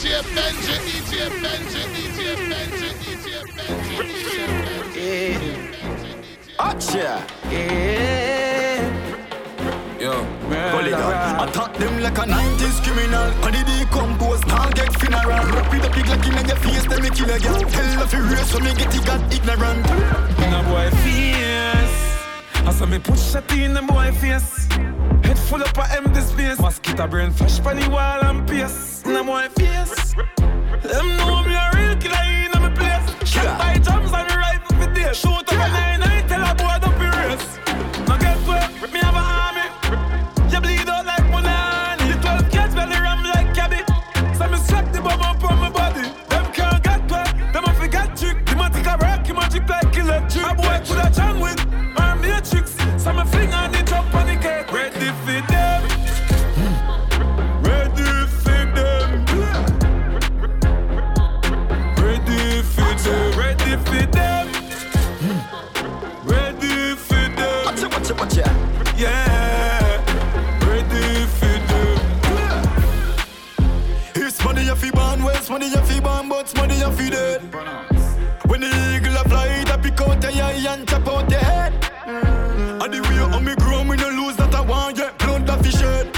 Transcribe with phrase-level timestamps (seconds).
[0.00, 2.18] DJ Benji, DJ Benji, DJ
[2.48, 4.30] Benji, DJ Benji, DJ
[4.64, 5.36] Benji.
[6.58, 7.20] Acha.
[10.00, 10.12] Yo,
[10.48, 11.46] Gulligan.
[11.46, 13.30] Attack them like a 90s criminal.
[13.42, 15.44] Body decompose, now get funeral.
[15.52, 17.60] Rock with a big like in your face, then me kill a girl.
[17.60, 19.84] Tell if you race, so me get it got ignorant.
[20.40, 22.16] In a boy face.
[22.66, 24.66] I saw me push a in the boy face.
[25.30, 26.58] Head full up of empty space.
[26.58, 29.04] Mosquito brain fresh pan the wall and pace.
[29.04, 30.12] In a boy face.
[30.82, 33.30] Them know me a real killer in a me place.
[33.30, 35.16] Shot by drums and rifle for days.
[35.16, 36.09] Shoot up a nine
[76.90, 77.40] but money you fi dead.
[78.46, 81.40] When the eagle a fly, it a pick out your eye and chop out your
[81.40, 81.72] head.
[82.06, 82.84] Mm.
[82.84, 85.18] And the way how me grow, me no lose that I want yet.
[85.18, 86.12] Blood that fi shed.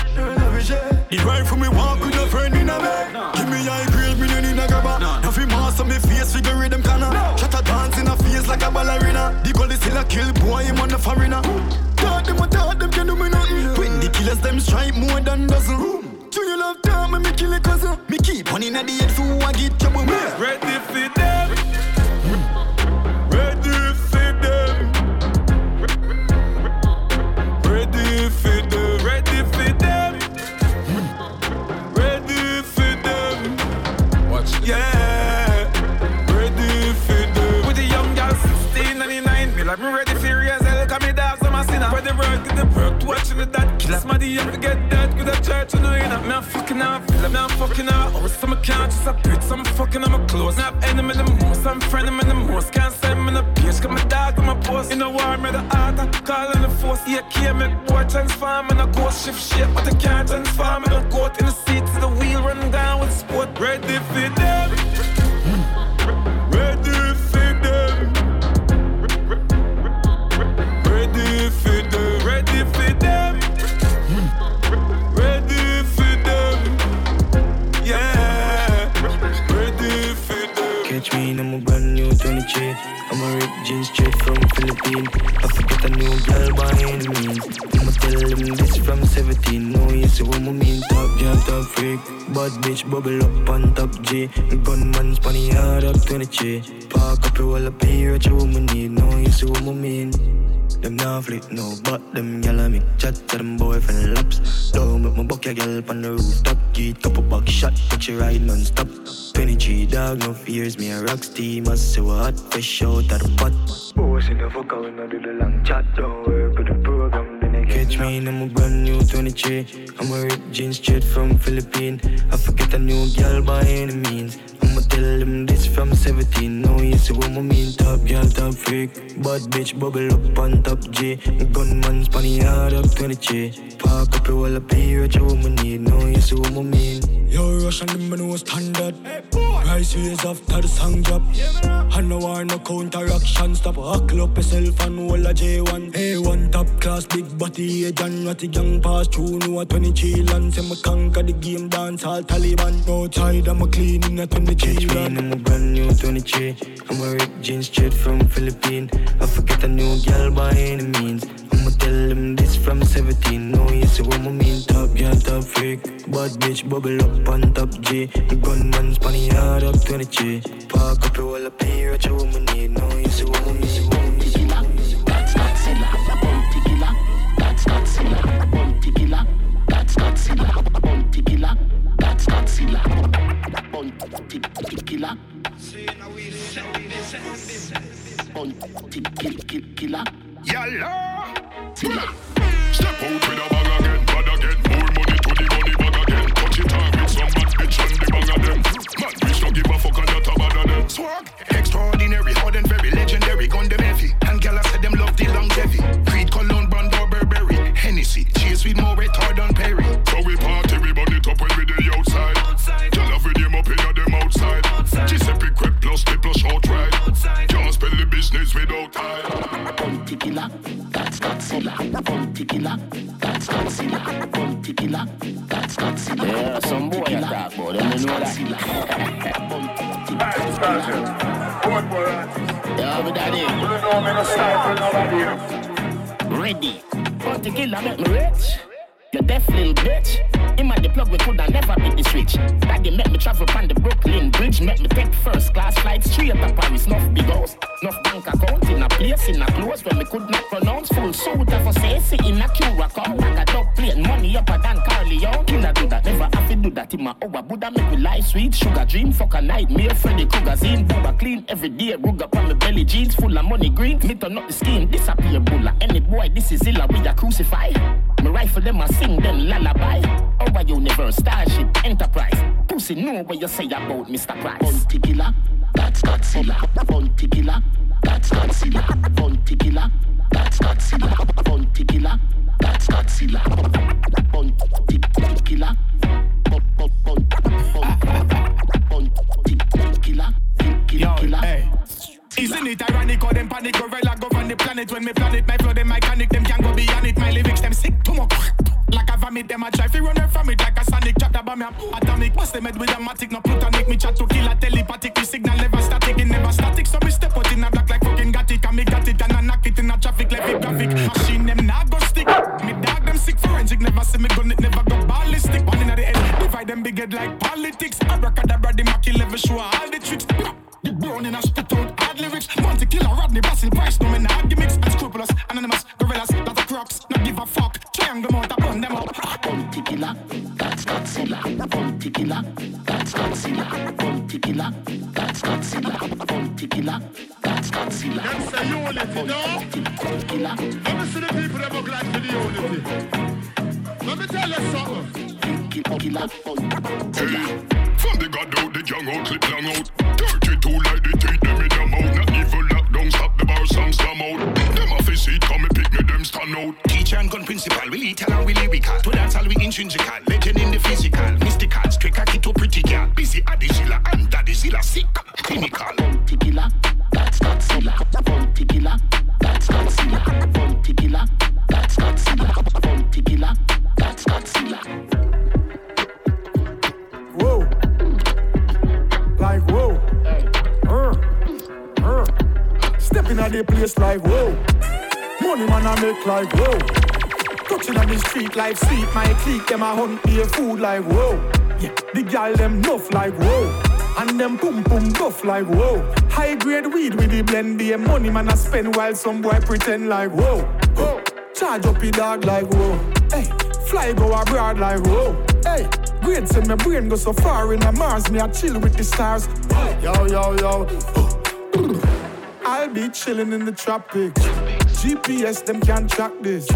[1.10, 3.34] The rifle me walk with a friend in a bed.
[3.34, 5.30] Give me high grade, me no need a grabber.
[5.30, 7.36] Fi master me face, figure rhythm canna.
[7.36, 9.40] Shut a dance in a face like a ballerina.
[9.44, 11.42] The goal is still a kill, boy, him on the foreigner.
[44.00, 45.14] Somebody, you forget that.
[45.16, 46.20] With a church, you know, you know.
[46.22, 47.02] Me I'm fucking up.
[47.10, 48.12] Me I'm fucking up.
[48.14, 49.42] Oh, some just a bitch.
[49.42, 50.56] Some fucking on my clothes.
[50.56, 51.66] Now I'm enemy the most.
[51.66, 52.72] I'm friend them in the most.
[52.72, 53.80] Can't send me in the page.
[53.80, 54.92] Cause my dog on my post.
[54.92, 55.98] In the war, me the art.
[55.98, 57.00] I call in the force.
[57.06, 58.70] Yeah, key make boy transform.
[58.70, 59.68] And I go shift shit.
[59.74, 60.84] But I can't transform.
[60.84, 62.42] And I go in the seat to the wheel.
[62.42, 63.48] Run down with sport.
[63.58, 64.81] Ready for them.
[82.42, 82.74] Brand new 23.
[83.10, 85.08] I'm a ripped jeans straight from Philippines.
[85.38, 87.58] I forget a new girl by any means.
[87.74, 89.72] I'ma tell them this from 17.
[89.72, 90.80] No, you see what I mean.
[90.88, 92.00] Top girl, top freak.
[92.34, 94.26] Bad bitch, bubble up on top G.
[94.26, 96.62] The gunman spanny hard up 23.
[96.88, 98.92] Park up your wall up here, what you woman need.
[98.92, 100.10] No, you see what I mean.
[100.80, 104.72] Them nah flick no, but them gyal a make chat to them boyfriend laps.
[104.72, 106.58] Don't make my buck your gyal on the rooftop.
[106.72, 108.88] Get couple back shot, but you ride non-stop.
[109.42, 111.66] 23 dog, no fears, me a rock steam.
[111.66, 113.52] I say what hot fresh out of the pot.
[113.96, 115.84] Boys in the fuck out, no do the long chat.
[115.96, 116.24] Don't
[117.92, 119.86] catch me in a brand new 23.
[119.98, 122.00] I'm a ripped jeans straight from Philippines.
[122.30, 124.38] I forget a new girl by any means.
[124.62, 126.62] I'ma tell them this from 17.
[126.62, 127.72] No, you see what I mean.
[127.72, 128.94] Top girl, top freak.
[129.22, 131.16] Bad bitch, bubble up on top G.
[131.52, 133.76] Gunman spanny hard up 23.
[133.78, 135.80] Park up your wall up here, what you woman need.
[135.82, 137.12] No, you see what I mean.
[137.32, 138.94] Yo, Russian them no standard.
[139.30, 141.22] Price raise after the song drop.
[141.96, 143.54] I no war no counteraction.
[143.54, 145.92] Stop huckle up yourself and hold a J1.
[145.92, 149.38] A1 top class, big body, a John Ratty gang pass through.
[149.38, 150.54] No a 23 land.
[150.54, 152.86] Say me conquer the game, dance all Taliban.
[152.86, 156.56] No tide, I'm a clean in a 23 Catch me in a brand new 23.
[156.90, 158.90] I'm a ripped jeans straight from Philippines.
[159.20, 161.24] I forget a new girl by any means.
[161.52, 163.50] I'ma tell them this from 17.
[163.50, 164.62] No, you see what I mean.
[164.62, 165.82] Top girl, top freak.
[165.82, 168.06] Bad bitch, bubble up on top G.
[168.06, 170.42] The gunman spanny hard up 23.
[170.68, 172.70] Park up your wall up here, what you woman need.
[172.72, 173.91] No, you see what I mean.
[189.82, 190.04] Killer.
[190.44, 191.34] Yalla.
[191.74, 192.14] Silla.
[192.72, 194.58] Step out with a bag again, bad again.
[194.70, 196.28] More money to the money bag again.
[196.34, 198.58] Touch it off with some bad bitch the of them.
[199.00, 200.90] Man, bitch don't give a fuck and that a bad of.
[200.90, 201.28] Swag.
[201.50, 203.46] Extraordinary, hard and very legendary.
[203.48, 204.14] Gun them heavy.
[204.28, 206.11] And gal I said them love the longevity.
[232.78, 233.42] Yeah, but daddy.
[236.36, 236.82] Ready.
[237.18, 238.58] Bounty killer make me rich.
[239.12, 240.31] You deaf little bitch.
[240.58, 242.34] In my the plug, we coulda never beat this rich.
[242.60, 244.60] Daddy make me travel on the Brooklyn Bridge.
[244.60, 246.86] Make me take first class flights straight up Paris.
[246.86, 250.28] Enough big house, enough bank account in a place in a close where me could
[250.28, 250.88] not pronounce.
[250.90, 253.16] Full suit of a say, in a Curacao.
[253.16, 255.46] Like a dog plane, money up a than Carleon.
[255.46, 257.42] Killer do that, never have to do that in my hour.
[257.42, 259.94] Buddha make me life sweet, sugar dream, fuck a nightmare.
[259.94, 261.96] Freddy Krueger zine, booba clean every day.
[261.96, 263.98] Rug up on my belly jeans, full of money green.
[264.00, 265.74] Me turn up the scheme, disappear bulla.
[265.80, 267.70] Any boy, this is illa, we a crucify.
[268.22, 270.00] Me rifle them, I sing them lullaby.
[270.40, 272.34] Our universe, starship, enterprise.
[272.68, 274.38] Pussy know what you say about Mr.
[274.40, 274.60] Price.
[274.60, 275.34] Bounty killer,
[275.74, 276.86] that's Godzilla.
[276.86, 277.62] Bounty killer,
[278.02, 279.14] that's Godzilla.
[279.16, 279.90] Bounty killer,
[280.30, 281.44] that's Godzilla.
[281.44, 282.18] Bounty killer,
[282.58, 283.42] that's Godzilla.
[284.32, 284.98] Bounty
[285.44, 285.76] killer.
[288.88, 290.28] Bounty killer.
[290.86, 291.38] Killer, killer.
[291.38, 291.68] Hey.
[292.38, 294.90] Isn't it ironic how them panic gorilla govern the planet?
[294.90, 297.18] When me planet my flow them mechanic them can go beyond it.
[297.18, 298.32] My lyrics them sick too much
[298.92, 300.60] like a vomit them a try fi run from it.
[300.60, 302.34] Like a sonic chat about me atomic.
[302.34, 303.88] Bust them head with a matic no plutonic.
[303.88, 305.16] Me chat to kill a telepathic.
[305.16, 306.86] Me signal never static it never static.
[306.86, 309.22] So me step out in a black like fucking got it and me got it
[309.22, 312.26] and I knock it in a traffic like a graphic machine them not go stick.
[312.64, 313.80] Me dog them sick forensic.
[313.80, 315.66] Never see me gun it never go ballistic.
[315.66, 317.98] One in the head divide them big head like politics.
[318.00, 320.26] Abracadabra the Machi level show all the tricks.
[320.82, 322.46] The brown in a spit out lyrics.
[322.58, 324.76] Want to kill a Rodney Basil Price, no man hard gimmicks.
[324.76, 327.00] Unscrupulous, anonymous, gorillas, lot of crocs.
[327.10, 327.78] Not give a fuck.
[327.92, 329.42] Triangle mount, I burn them up.
[329.42, 330.14] Bounty killer,
[330.54, 331.40] that's Godzilla.
[331.70, 332.42] Bounty killer,
[332.84, 333.96] that's Godzilla.
[333.96, 334.70] Bounty killer,
[335.12, 336.26] that's Godzilla.
[336.26, 337.00] Bounty killer,
[337.42, 338.22] that's Godzilla.
[338.22, 339.40] Them say unity, no?
[340.84, 342.80] Let me see the people that look like for the unity.
[344.06, 345.32] Let me tell you something.
[345.70, 346.26] Killer, killer,
[347.14, 349.86] Hey, from the god out, the young out, clip long out.
[350.18, 352.14] 32 like the teeth, them in the mouth.
[352.18, 354.54] Not even lockdown, stop the bar, some slam out.
[354.74, 356.74] Them off his seat, come and pick me, them stand out.
[356.88, 358.98] Teacher and gun principal, we lethal and we lyrical.
[359.00, 361.30] To dance all we intrinsical, legend in the physical.
[361.38, 363.08] Mystical, straight cocky to pretty girl.
[363.14, 365.06] Busy at the zilla, and daddy zilla sick.
[365.46, 365.94] Clinical.
[365.96, 366.68] Bounty killer,
[367.12, 367.94] that's Godzilla.
[368.24, 368.96] Bounty killer,
[369.40, 370.61] that's Godzilla.
[383.52, 384.50] The place like whoa.
[385.42, 386.78] Money man I make like whoa.
[387.68, 389.06] Touching on the street like sweet.
[389.14, 391.34] My clique them a hunt me a food like whoa.
[391.78, 393.82] Yeah, the gal them nuff like whoa.
[394.18, 396.00] And them boom boom buff like whoa.
[396.30, 397.78] High grade weed with the blend.
[397.78, 400.62] The money man I spend while some boy pretend like whoa.
[400.96, 401.22] whoa.
[401.54, 402.98] Charge up your dog like whoa.
[403.30, 403.44] Hey,
[403.86, 405.36] fly go abroad like whoa.
[405.64, 405.86] Hey,
[406.22, 408.30] great say my brain go so far in a Mars.
[408.30, 409.46] Me I chill with the stars.
[410.02, 411.21] Yo yo yo.
[412.94, 414.38] Be chilling in the tropics.
[415.00, 416.68] GPS them can't track this.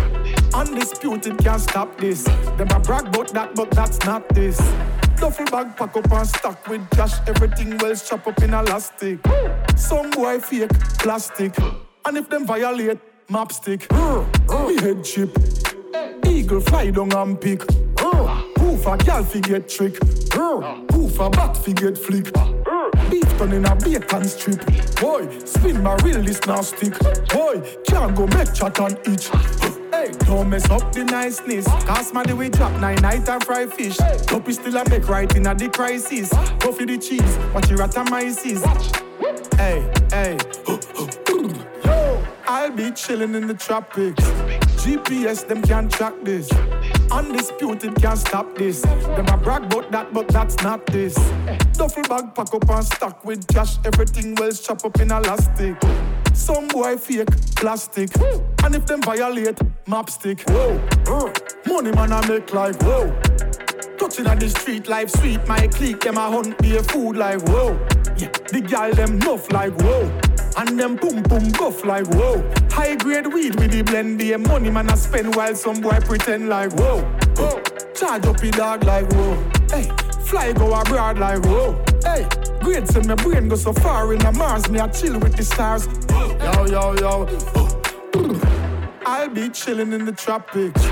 [0.55, 2.25] Undisputed can't stop this.
[2.57, 4.57] Them a brag about that, but that's not this.
[5.17, 7.15] Duffel bag pack up and stack with cash.
[7.27, 9.19] Everything well chop up in elastic.
[9.77, 11.55] Some boy fake plastic.
[12.07, 13.91] And if them violate, map stick.
[13.93, 15.37] Me head chip.
[16.27, 17.61] Eagle fly down and pick.
[17.97, 20.01] Poof a gal fi get trick.
[20.31, 22.33] Poof a bat fi get flick.
[23.11, 24.65] Beef done in a bacon strip.
[25.01, 26.99] Boy, spin my real this now stick.
[27.29, 29.29] Boy, can't go make chat on each.
[29.91, 31.67] Hey, don't mess up the niceness.
[31.85, 33.97] Cast my we drop nine night and fry fish.
[34.29, 36.31] Hope still a make right in a the crisis.
[36.59, 38.63] Go for the cheese, watch your atomizes.
[39.57, 40.37] Hey, hey.
[41.85, 44.23] Yo, I'll be chilling in the tropics.
[44.83, 46.49] GPS, them can't track this.
[47.17, 48.83] Undisputed can't stop this.
[48.83, 51.15] Them a brag about that, but that's not this.
[51.73, 53.79] Duffel bag pack up and stack with cash.
[53.87, 55.77] Everything well chop up in elastic.
[56.35, 58.11] Some boy fake plastic.
[58.63, 60.43] And if them violate, map stick.
[60.43, 61.33] Whoa, uh,
[61.67, 63.11] money man I make like whoa.
[63.97, 65.41] Touching on the street life sweet.
[65.49, 67.79] My clique them a hunt me a food like whoa.
[68.19, 70.26] Yeah, the gal them nuff like whoa.
[70.57, 72.43] And them boom boom buff like whoa.
[72.71, 74.19] High grade weed with the blend.
[74.21, 77.03] The money man I spend while some boy pretend like whoa.
[77.37, 77.63] whoa.
[77.95, 79.35] Charge up your dog like whoa.
[79.71, 79.91] Hey,
[80.25, 81.83] fly go abroad like whoa.
[82.03, 82.27] Hey,
[82.61, 84.69] great say my brain go so far in a Mars.
[84.71, 85.87] Me I chill with the stars.
[86.11, 87.27] Yo yo yo.
[89.05, 90.83] I'll be chilling in the tropics.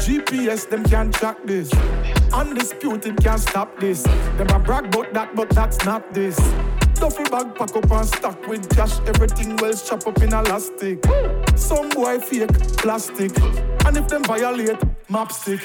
[0.00, 1.70] GPS them can't track this.
[2.32, 4.02] Undisputed can't stop this.
[4.02, 6.38] Them a brag about that, but that's not this.
[7.00, 9.00] Duffel bag pack up and stack with cash.
[9.06, 11.02] Everything well chop up in elastic.
[11.56, 13.32] Some boy fake plastic.
[13.86, 14.78] And if them violate,
[15.08, 15.60] map stick.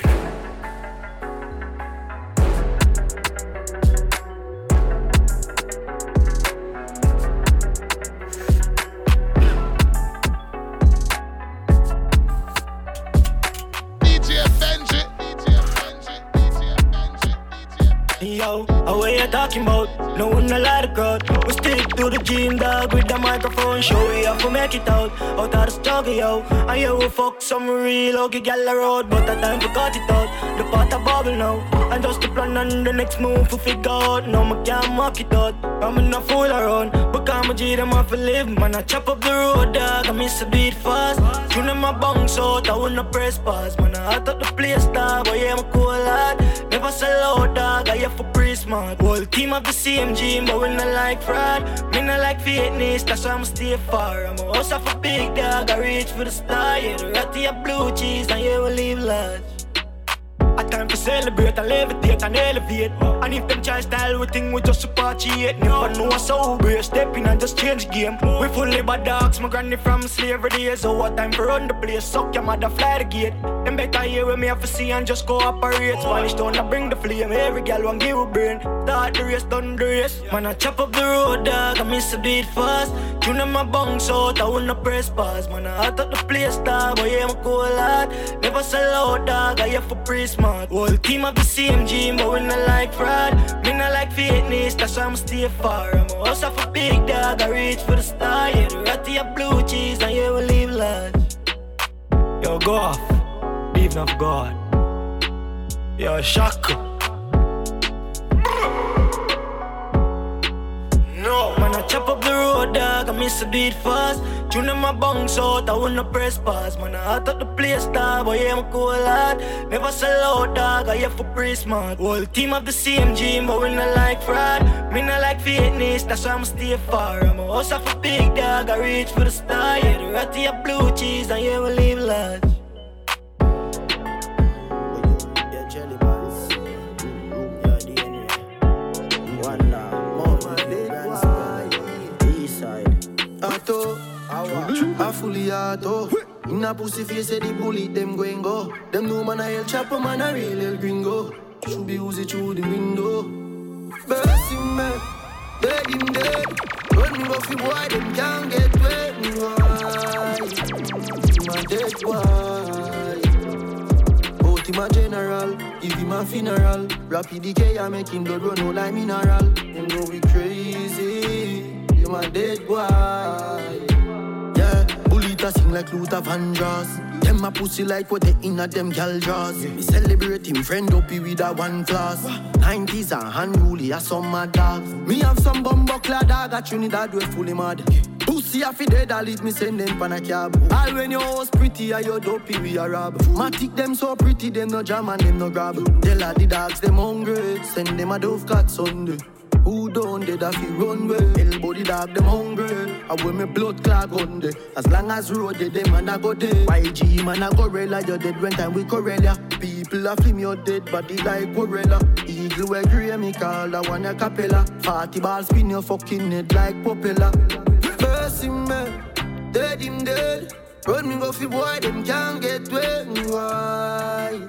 [19.56, 19.64] You?
[19.64, 21.46] No one a lot of crowd.
[21.46, 23.82] We stick to the gym, dog, with the microphone.
[23.82, 25.12] Show we have to make it out.
[25.22, 26.42] Out of the struggle, yo.
[26.68, 30.10] I yeah, we fuck some real okay gal road, but the time for cut it
[30.10, 30.30] out.
[30.58, 31.56] The pot a bubble now.
[31.92, 34.28] And just the plan and the next move to figure out.
[34.28, 35.56] No, I can't mark it out.
[35.84, 37.15] I'm in a fool around.
[37.30, 38.48] I'm a G, them off to live.
[38.48, 40.08] Man, I chop up the road, dog.
[40.08, 41.20] I miss a beat fast.
[41.52, 43.78] Tune in my bunks out, I wanna press pause.
[43.78, 45.26] Man, I hot up the place, dog.
[45.26, 46.40] But yeah, I'm a cool lad.
[46.72, 47.90] Never sell out, dog.
[47.90, 49.02] I have for smart.
[49.02, 51.62] Whole team of the gym, but we not like fraud.
[51.94, 54.26] Me not like fitness, that's why I'm stay far.
[54.26, 55.70] I'm a house of a big dog.
[55.70, 56.80] I reach for the star.
[56.80, 59.55] Yeah, the ratty of blue cheese, and yeah, we leave large.
[60.58, 62.92] A time to celebrate and levitate and elevate.
[63.02, 64.86] And if them try style, we think we just
[65.24, 65.60] it.
[65.60, 68.18] Never know us so we're stepping and just change game.
[68.40, 70.82] We fully bad dogs, my granny from slavery days.
[70.82, 72.04] So what time for run the place?
[72.04, 73.34] Suck your mother, fly the gate.
[73.66, 76.00] Them better hear with me have to see and just cooperate.
[76.02, 77.32] Spanish town, I bring the flame.
[77.32, 78.60] Every girl want give a brain.
[78.62, 80.22] Start the race, done the race.
[80.32, 81.80] Man, I chop up the road, dog.
[81.80, 82.94] I miss a beat fast.
[83.22, 85.48] Tune in my bunks out, I wanna press pause.
[85.50, 87.00] Man, I up the place, dog.
[87.00, 88.42] Yeah, I'm cool lad.
[88.42, 89.60] Never sell out, dog.
[89.60, 90.70] I have for pre smart.
[90.70, 93.34] Whole team of the same gym, but we not like fraud.
[93.64, 95.92] Me not like fitness, that's why I'm stay far.
[95.96, 98.50] I'm a of a big dog, I reach for the star.
[98.50, 101.16] Yeah, the ratty of blue cheese, and yeah, we leave large.
[102.44, 103.02] Yo, go off.
[103.76, 104.54] Leave of God.
[105.98, 106.76] Yo, Shaka.
[111.26, 113.10] No, man, I chop up the road, dog.
[113.10, 114.22] I miss a beat fast.
[114.56, 116.78] Tune in my bunks out, I wanna press pass.
[116.78, 118.26] Man, I hot up the place, dog.
[118.26, 119.44] But yeah, I'm cool lad.
[119.70, 120.88] Never sell out, dog.
[120.88, 121.98] I have for pre smart.
[122.00, 124.64] Whole team of the same gym, but we not like fraud.
[124.94, 127.20] Me not like fitness, that's why I'm stay far.
[127.20, 128.70] I'm a house of a big dog.
[128.70, 129.78] I reach for the star.
[129.78, 132.42] Yeah, the ratty of blue cheese, and yeah, we leave large.
[135.52, 136.50] Yeah, jelly balls.
[136.50, 138.24] Yeah, DNA.
[139.44, 140.16] One love.
[140.16, 141.24] More brands,
[142.24, 142.88] East side.
[143.44, 144.15] Auto,
[144.48, 146.10] I fully auto.
[146.50, 148.74] In a pussy face, say the bullet them going go.
[148.92, 151.34] Them no man a hell chopper, man a real hell gringo.
[151.68, 153.24] Should be Uzi through the window.
[154.08, 155.02] Burst him man,
[155.62, 156.46] dead him dead.
[156.94, 159.22] Run me go fi boy, them can't get wet.
[159.22, 160.38] Me why?
[161.48, 162.16] My dead boy.
[164.46, 166.88] Out him a general, if him a funeral.
[167.10, 169.46] Rapid decay, I make him blood run out like mineral.
[169.50, 173.95] Them know we crazy, you my dead boy.
[175.26, 177.22] Yeah, bullet a sing like Luther Vandross.
[177.22, 179.56] Them a pussy like what they inna them gal draws.
[179.56, 182.24] Me celebrate him friend up with a one class.
[182.58, 184.94] 90s and unruly a mad dogs.
[184.94, 187.84] Me have some bumbuckler dog at Trinidad we fully mad.
[188.20, 190.56] Pussy a fi dead, I leave me send them pan a cab.
[190.72, 193.18] All when your house pretty, and your dopey we a rob.
[193.34, 195.76] Matic them so pretty, them no jam and them no grab.
[196.02, 199.18] Tell all the dogs them hungry, send them a dove cat Sunday.
[199.64, 201.18] Who don't dead a fi run way?
[201.42, 203.04] Elbow the dog them hungry.
[203.10, 204.52] I wear me blood gun day.
[204.78, 206.68] As long as road dead, them man a go dead.
[206.68, 209.38] YG man a gorilla, you dead when time we Corella.
[209.60, 212.00] People a flim your dead body like gorilla.
[212.28, 214.66] Eagle we grey me call a one a capella.
[214.84, 217.32] Party ball spin your fucking head like propeller.
[218.00, 219.04] First him man,
[219.52, 220.54] dead him dead.
[220.88, 223.08] Run me go fi boy, them can't get wet.
[223.30, 224.40] Why?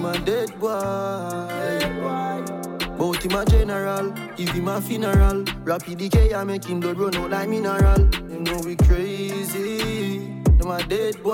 [0.00, 1.79] My dead boy.
[3.00, 5.42] Bout him a general, if him a funeral.
[5.64, 7.98] Rapid decay, I make him blood run out like mineral.
[8.28, 11.32] You know we crazy, them a dead boy.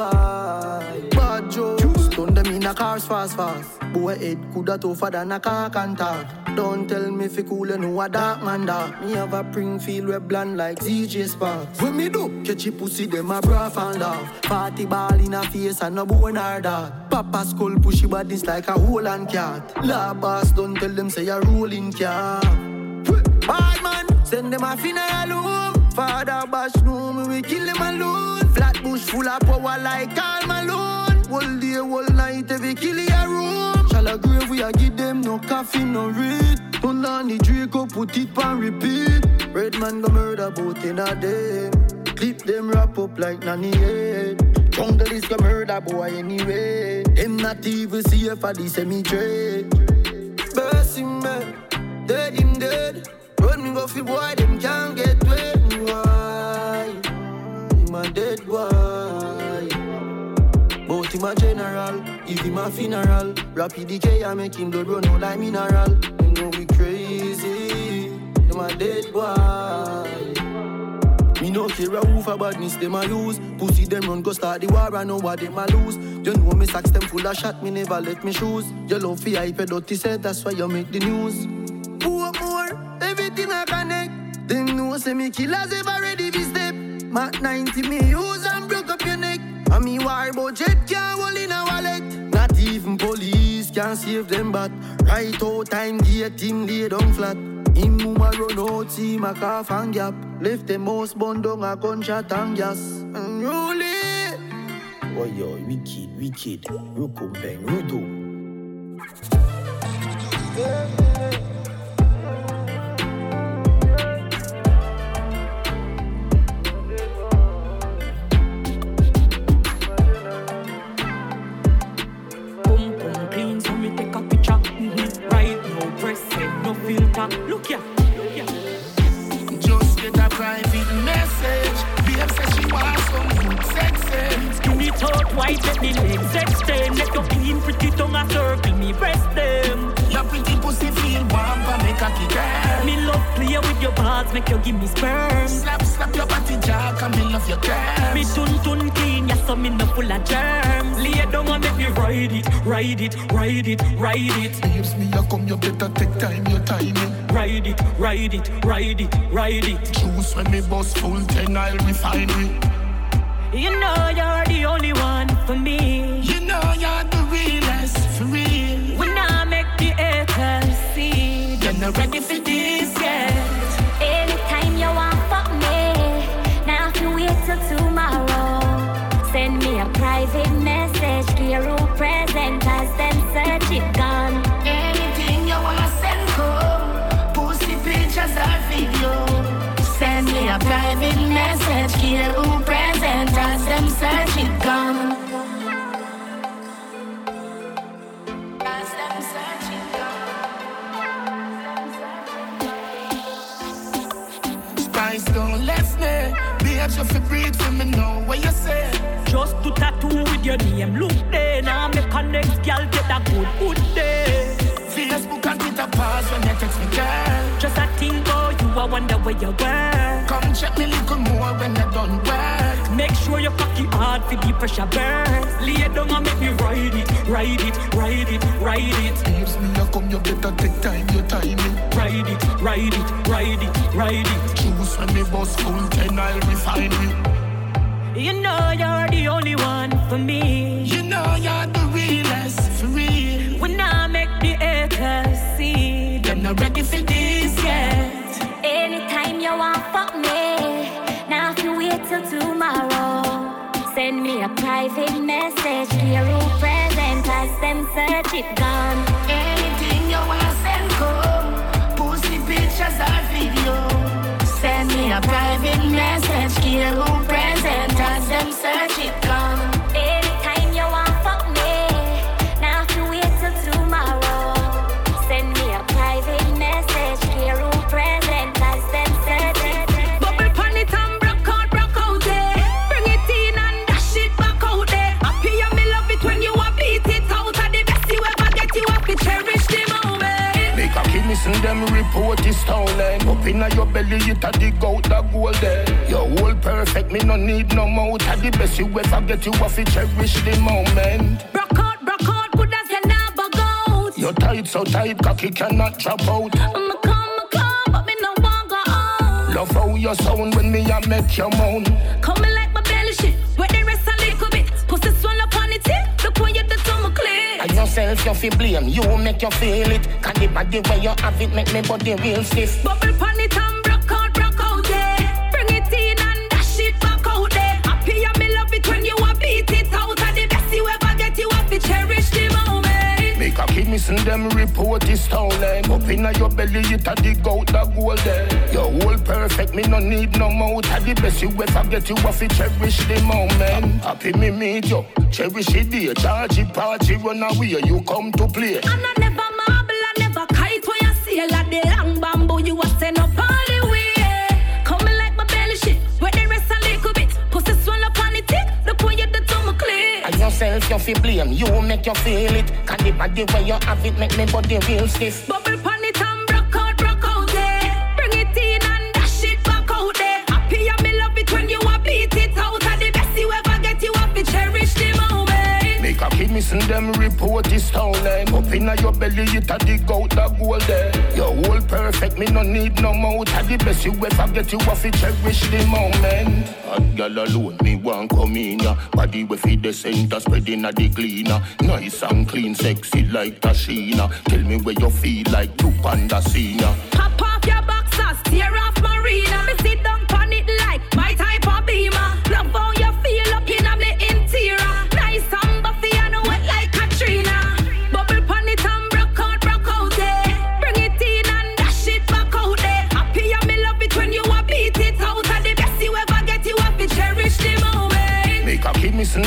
[1.11, 1.77] Bad Joe,
[2.17, 3.79] stun them in a cars fast fast.
[3.93, 6.27] Boy head coulda tougher than a car can talk.
[6.57, 9.03] Don't tell me fi cool, you know a dark man dark.
[9.03, 11.83] Me have a pring feel we bland like ZJ Sparks.
[11.83, 14.43] When me do, catch a pussy, them a bra and off.
[14.43, 17.11] Party ball in a face and no bone or that.
[17.11, 19.85] Papa skull pushy bodies like a hole and cat.
[19.85, 22.41] La boss don't tell them say a rolling car.
[23.47, 25.91] Bad man, send them a funeral home.
[25.91, 28.49] Father bash no me we kill them alone.
[28.55, 30.96] Flatbush full of power like Karl Malone.
[31.37, 33.89] Whole day, whole night, every kill a room.
[33.91, 36.59] Shall a grave we a give them no coffee, no read.
[36.81, 39.23] Turn on the Draco, put it on repeat.
[39.53, 41.71] Red man go murder boat in a day.
[42.15, 44.39] Clip them wrap up like nanny head.
[44.71, 47.03] Jungle is go murder boy anyway.
[47.03, 49.65] Them not even see if I the cemetery.
[50.55, 51.55] Burst him man,
[52.07, 53.11] dead him dead.
[53.41, 55.59] Run me go fi boy, them can't get wet.
[55.83, 56.95] Why?
[57.93, 59.56] A dead boy.
[61.07, 63.33] Bout him a general, if him a funeral.
[63.55, 65.95] Rapid decay, I make him blood run out like mineral.
[65.95, 68.09] Them know we crazy,
[68.49, 70.03] them a dead boy.
[71.41, 73.39] Me no care who for badness them a use.
[73.57, 75.95] Pussy them run go start the war, I know what them a lose.
[76.27, 78.65] You know me socks them full of shot, me never let me shoes.
[78.89, 81.47] You love fi hype dirty set, that's why you make the news.
[82.03, 84.49] Poor more, everything I connect.
[84.49, 86.75] Them know say me killers ever ready to step.
[86.75, 89.16] Mac 90 me use and broke up your.
[89.73, 92.05] And me war budget can't hold in a wallet.
[92.33, 94.71] Not even police can save them, but
[95.03, 97.37] right out time gate him lay down flat.
[97.77, 100.15] Him mama run out, see my calf and gap.
[100.41, 102.79] Left the most bun down a gunshot and gas.
[102.79, 103.87] And rolling.
[105.19, 106.63] Oh yo, wicked, wicked.
[106.63, 108.27] Rukum bang, rudo.
[110.57, 111.56] Boom
[126.87, 127.29] filter.
[127.49, 127.79] Look ya,
[128.17, 128.47] look ya.
[129.59, 131.79] Just get a private message.
[132.07, 133.97] Babe says she wants some good sex.
[134.87, 136.97] Skinny thought white, let me legs extend.
[136.97, 139.93] Let your clean pretty tongue a circle me breast them.
[140.11, 142.85] Your pretty pussy feel warm, but make a kick her.
[142.85, 145.49] Me love play with your balls, make you give me sperm.
[145.49, 148.15] Slap, slap your body jack, and me love your curves.
[148.15, 150.99] Me tun tun clean, yeah, so me no full of germs.
[150.99, 154.63] Lay down and make me ride it, ride it, ride it, ride it.
[154.63, 157.27] Babes, me a come, you better take time, your timing.
[157.35, 159.93] Ride it, ride it, ride it, ride it.
[159.95, 162.76] Choose when me bus full ten, I'll refine it.
[163.53, 166.21] You know you're the only one for me.
[166.23, 168.99] You know you're the realest, for real.
[168.99, 172.76] When I make the haters see, You're not ready for this
[206.87, 208.89] Babes, you fi breathe for me know what you say.
[209.27, 210.97] just to tattoo with your name.
[210.97, 214.57] Look there, now make a next girl get a good, good day.
[214.95, 217.59] Facebook and Twitter pause when you text me, girl.
[217.59, 220.25] Just a think about you, I wonder where you were.
[220.29, 222.91] Come check me little more when you done work.
[222.95, 225.67] Make sure you cocky hard for the pressure burn.
[225.67, 229.25] Lay down and make me ride it, ride it, ride it, ride it.
[229.25, 231.75] Babes, me a come, you better take time, your timing.
[231.99, 234.66] Ride it, ride it, ride it, ride it.
[234.97, 238.19] Choose when me bus full ten, I'll refine it.
[238.19, 240.85] You know you're the only one for me.
[240.85, 243.59] You know you're the realest, for real.
[243.59, 248.43] When I make the haters see, Them not ready for this yet.
[248.65, 250.89] Anytime you want fuck me,
[251.29, 257.29] now if you wait till tomorrow, send me a private message to your room present
[257.29, 259.05] as them search it gone.
[259.29, 263.36] Anything you wanna send home, pussy pictures or video.
[263.36, 263.36] Send
[265.13, 266.66] a private message,
[299.27, 301.53] best you have to cherish the moment.
[301.53, 304.11] Broke out, broke out, good as you never go.
[304.17, 306.57] You're tight, so tight, cocky cannot drop out.
[306.59, 309.55] I'ma come, I'ma come, but me no want go on.
[309.55, 311.85] Love how you sound when me a make you moan.
[312.21, 314.67] Coming like my belly shit, where the rest a little bit.
[314.87, 316.15] Pussy swell up on it, yeah.
[316.23, 317.61] Look when you to my clit.
[317.63, 320.09] And yourself, you feel blame, you make you feel it.
[320.23, 322.83] Can the body where you have it make me body real stiff.
[322.85, 323.36] Bubble pan
[333.97, 335.91] Missing them report is stolen.
[335.91, 338.71] Up inna your belly, it a dig out the gold there.
[338.71, 340.85] Your whole perfect, me no need no mouth.
[340.91, 344.05] At the best you ever get, you have to cherish the moment.
[344.05, 348.47] Happy me meet you, cherish the day, charge it, party, run away, you come to
[348.49, 348.77] play.
[348.77, 349.46] And I never
[360.97, 362.73] you feel blame, you make you feel it.
[362.87, 365.49] Can the body where you have it make me body real stiff.
[376.77, 378.53] Missing them report this town line.
[378.55, 381.11] Up in your belly, it a dig out the gold there.
[381.37, 383.49] Your whole perfect, me no need no mouth.
[383.49, 386.69] Had the best you ever get, you have to cherish the moment.
[386.87, 388.97] Hot girl alone, me want come in ya.
[389.13, 391.63] Body we feed the center, spreading a the cleaner.
[391.81, 394.31] Nice and clean, sexy like Tashina.
[394.45, 396.95] Tell me where you feel like two panda senior.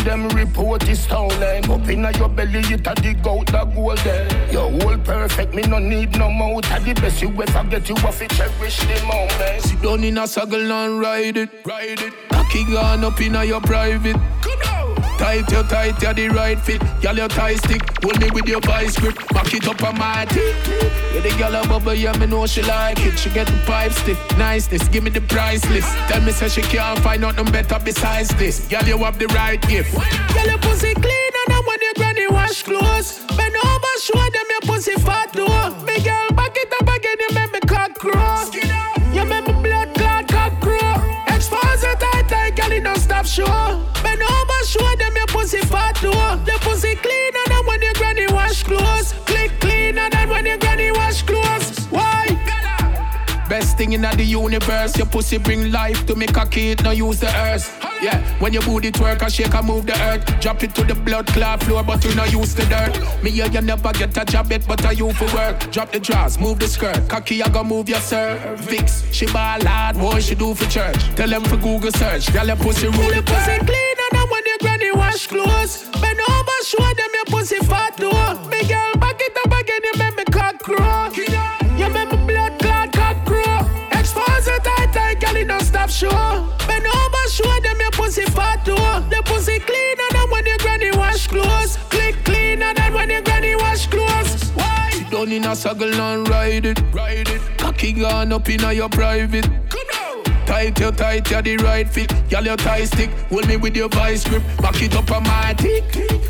[0.04, 1.70] Them report town line.
[1.70, 4.52] Up in your belly, it a dig out the gold there.
[4.52, 6.66] Your whole perfect, me no need no mouth.
[6.66, 9.62] Had the best you ever get, you have to cherish the moment.
[9.62, 12.14] Sit down in a saddle and ride it, ride it.
[12.30, 14.18] Cocky gone up in your private.
[14.42, 14.96] Come now.
[15.18, 16.82] Tight you tight, you the right fit.
[17.02, 17.82] Girl, your tie stick.
[18.04, 19.16] Hold me with your vice grip.
[19.30, 20.99] Back it up on my teeth.
[21.14, 23.18] Yeah, the girl a bubble, yeah, me know she like it.
[23.18, 24.20] She get the pipe stiff.
[24.38, 25.90] Niceness, give me the price list.
[26.08, 28.68] Tell me, say she can't find nothing better besides this.
[28.68, 29.94] Girl, you have the right gift.
[29.94, 33.26] Girl, your pussy clean and I when your granny wash clothes.
[33.36, 35.70] Bend over, show them your pussy fat though.
[35.86, 38.46] Me girl, back it up again, you make me cock crow.
[39.12, 40.94] You make me blood clot cock crow.
[41.28, 43.46] Expose it tight, tight, girl, it don't stop show.
[44.04, 46.38] Bend over, show them your pussy fat though.
[53.60, 57.20] Best thing in the universe, your pussy bring life to make a kid, no use
[57.20, 57.78] the earth.
[58.02, 60.96] Yeah, when your booty twerk and shake and move the earth, drop it to the
[60.96, 62.96] blood clot floor, but you no use the dirt.
[63.22, 65.60] Me yeah, you never get a job it, but I you for work.
[65.74, 69.04] Drop the drawers, move the skirt, cocky I go move your cervix.
[69.12, 70.96] She ball hard, what she do for church?
[71.18, 74.58] Tell them for Google search, girl your pussy rule the pussy cleaner than when your
[74.62, 75.84] granny wash clothes.
[76.00, 78.59] Bend over, show them your pussy fat though.
[95.50, 97.42] A saddle and ride it, ride it.
[97.58, 99.50] Cocky gone up in your private.
[100.46, 102.12] Tight, you tight, you the right fit.
[102.30, 103.10] Girl, your tie stick.
[103.30, 104.44] Hold me with your vice grip.
[104.58, 105.86] Back it up on my dick.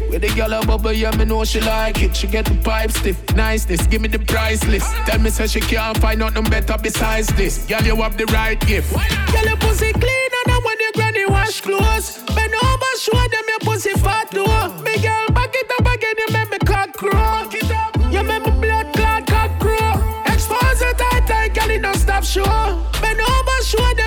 [0.09, 2.15] With the a bubble, yeah, me know she like it.
[2.15, 3.17] She get the pipe stiff.
[3.35, 4.89] Niceness, give me the price list.
[5.05, 7.65] Tell me, say she can't find nothing better besides this.
[7.65, 8.93] Girl, you have the right gift.
[8.93, 12.23] Girl, your pussy cleaner than when your granny wash clothes.
[12.35, 14.48] Bend over, show them your pussy fat though.
[22.25, 22.43] Show.
[23.01, 23.98] Bend over, show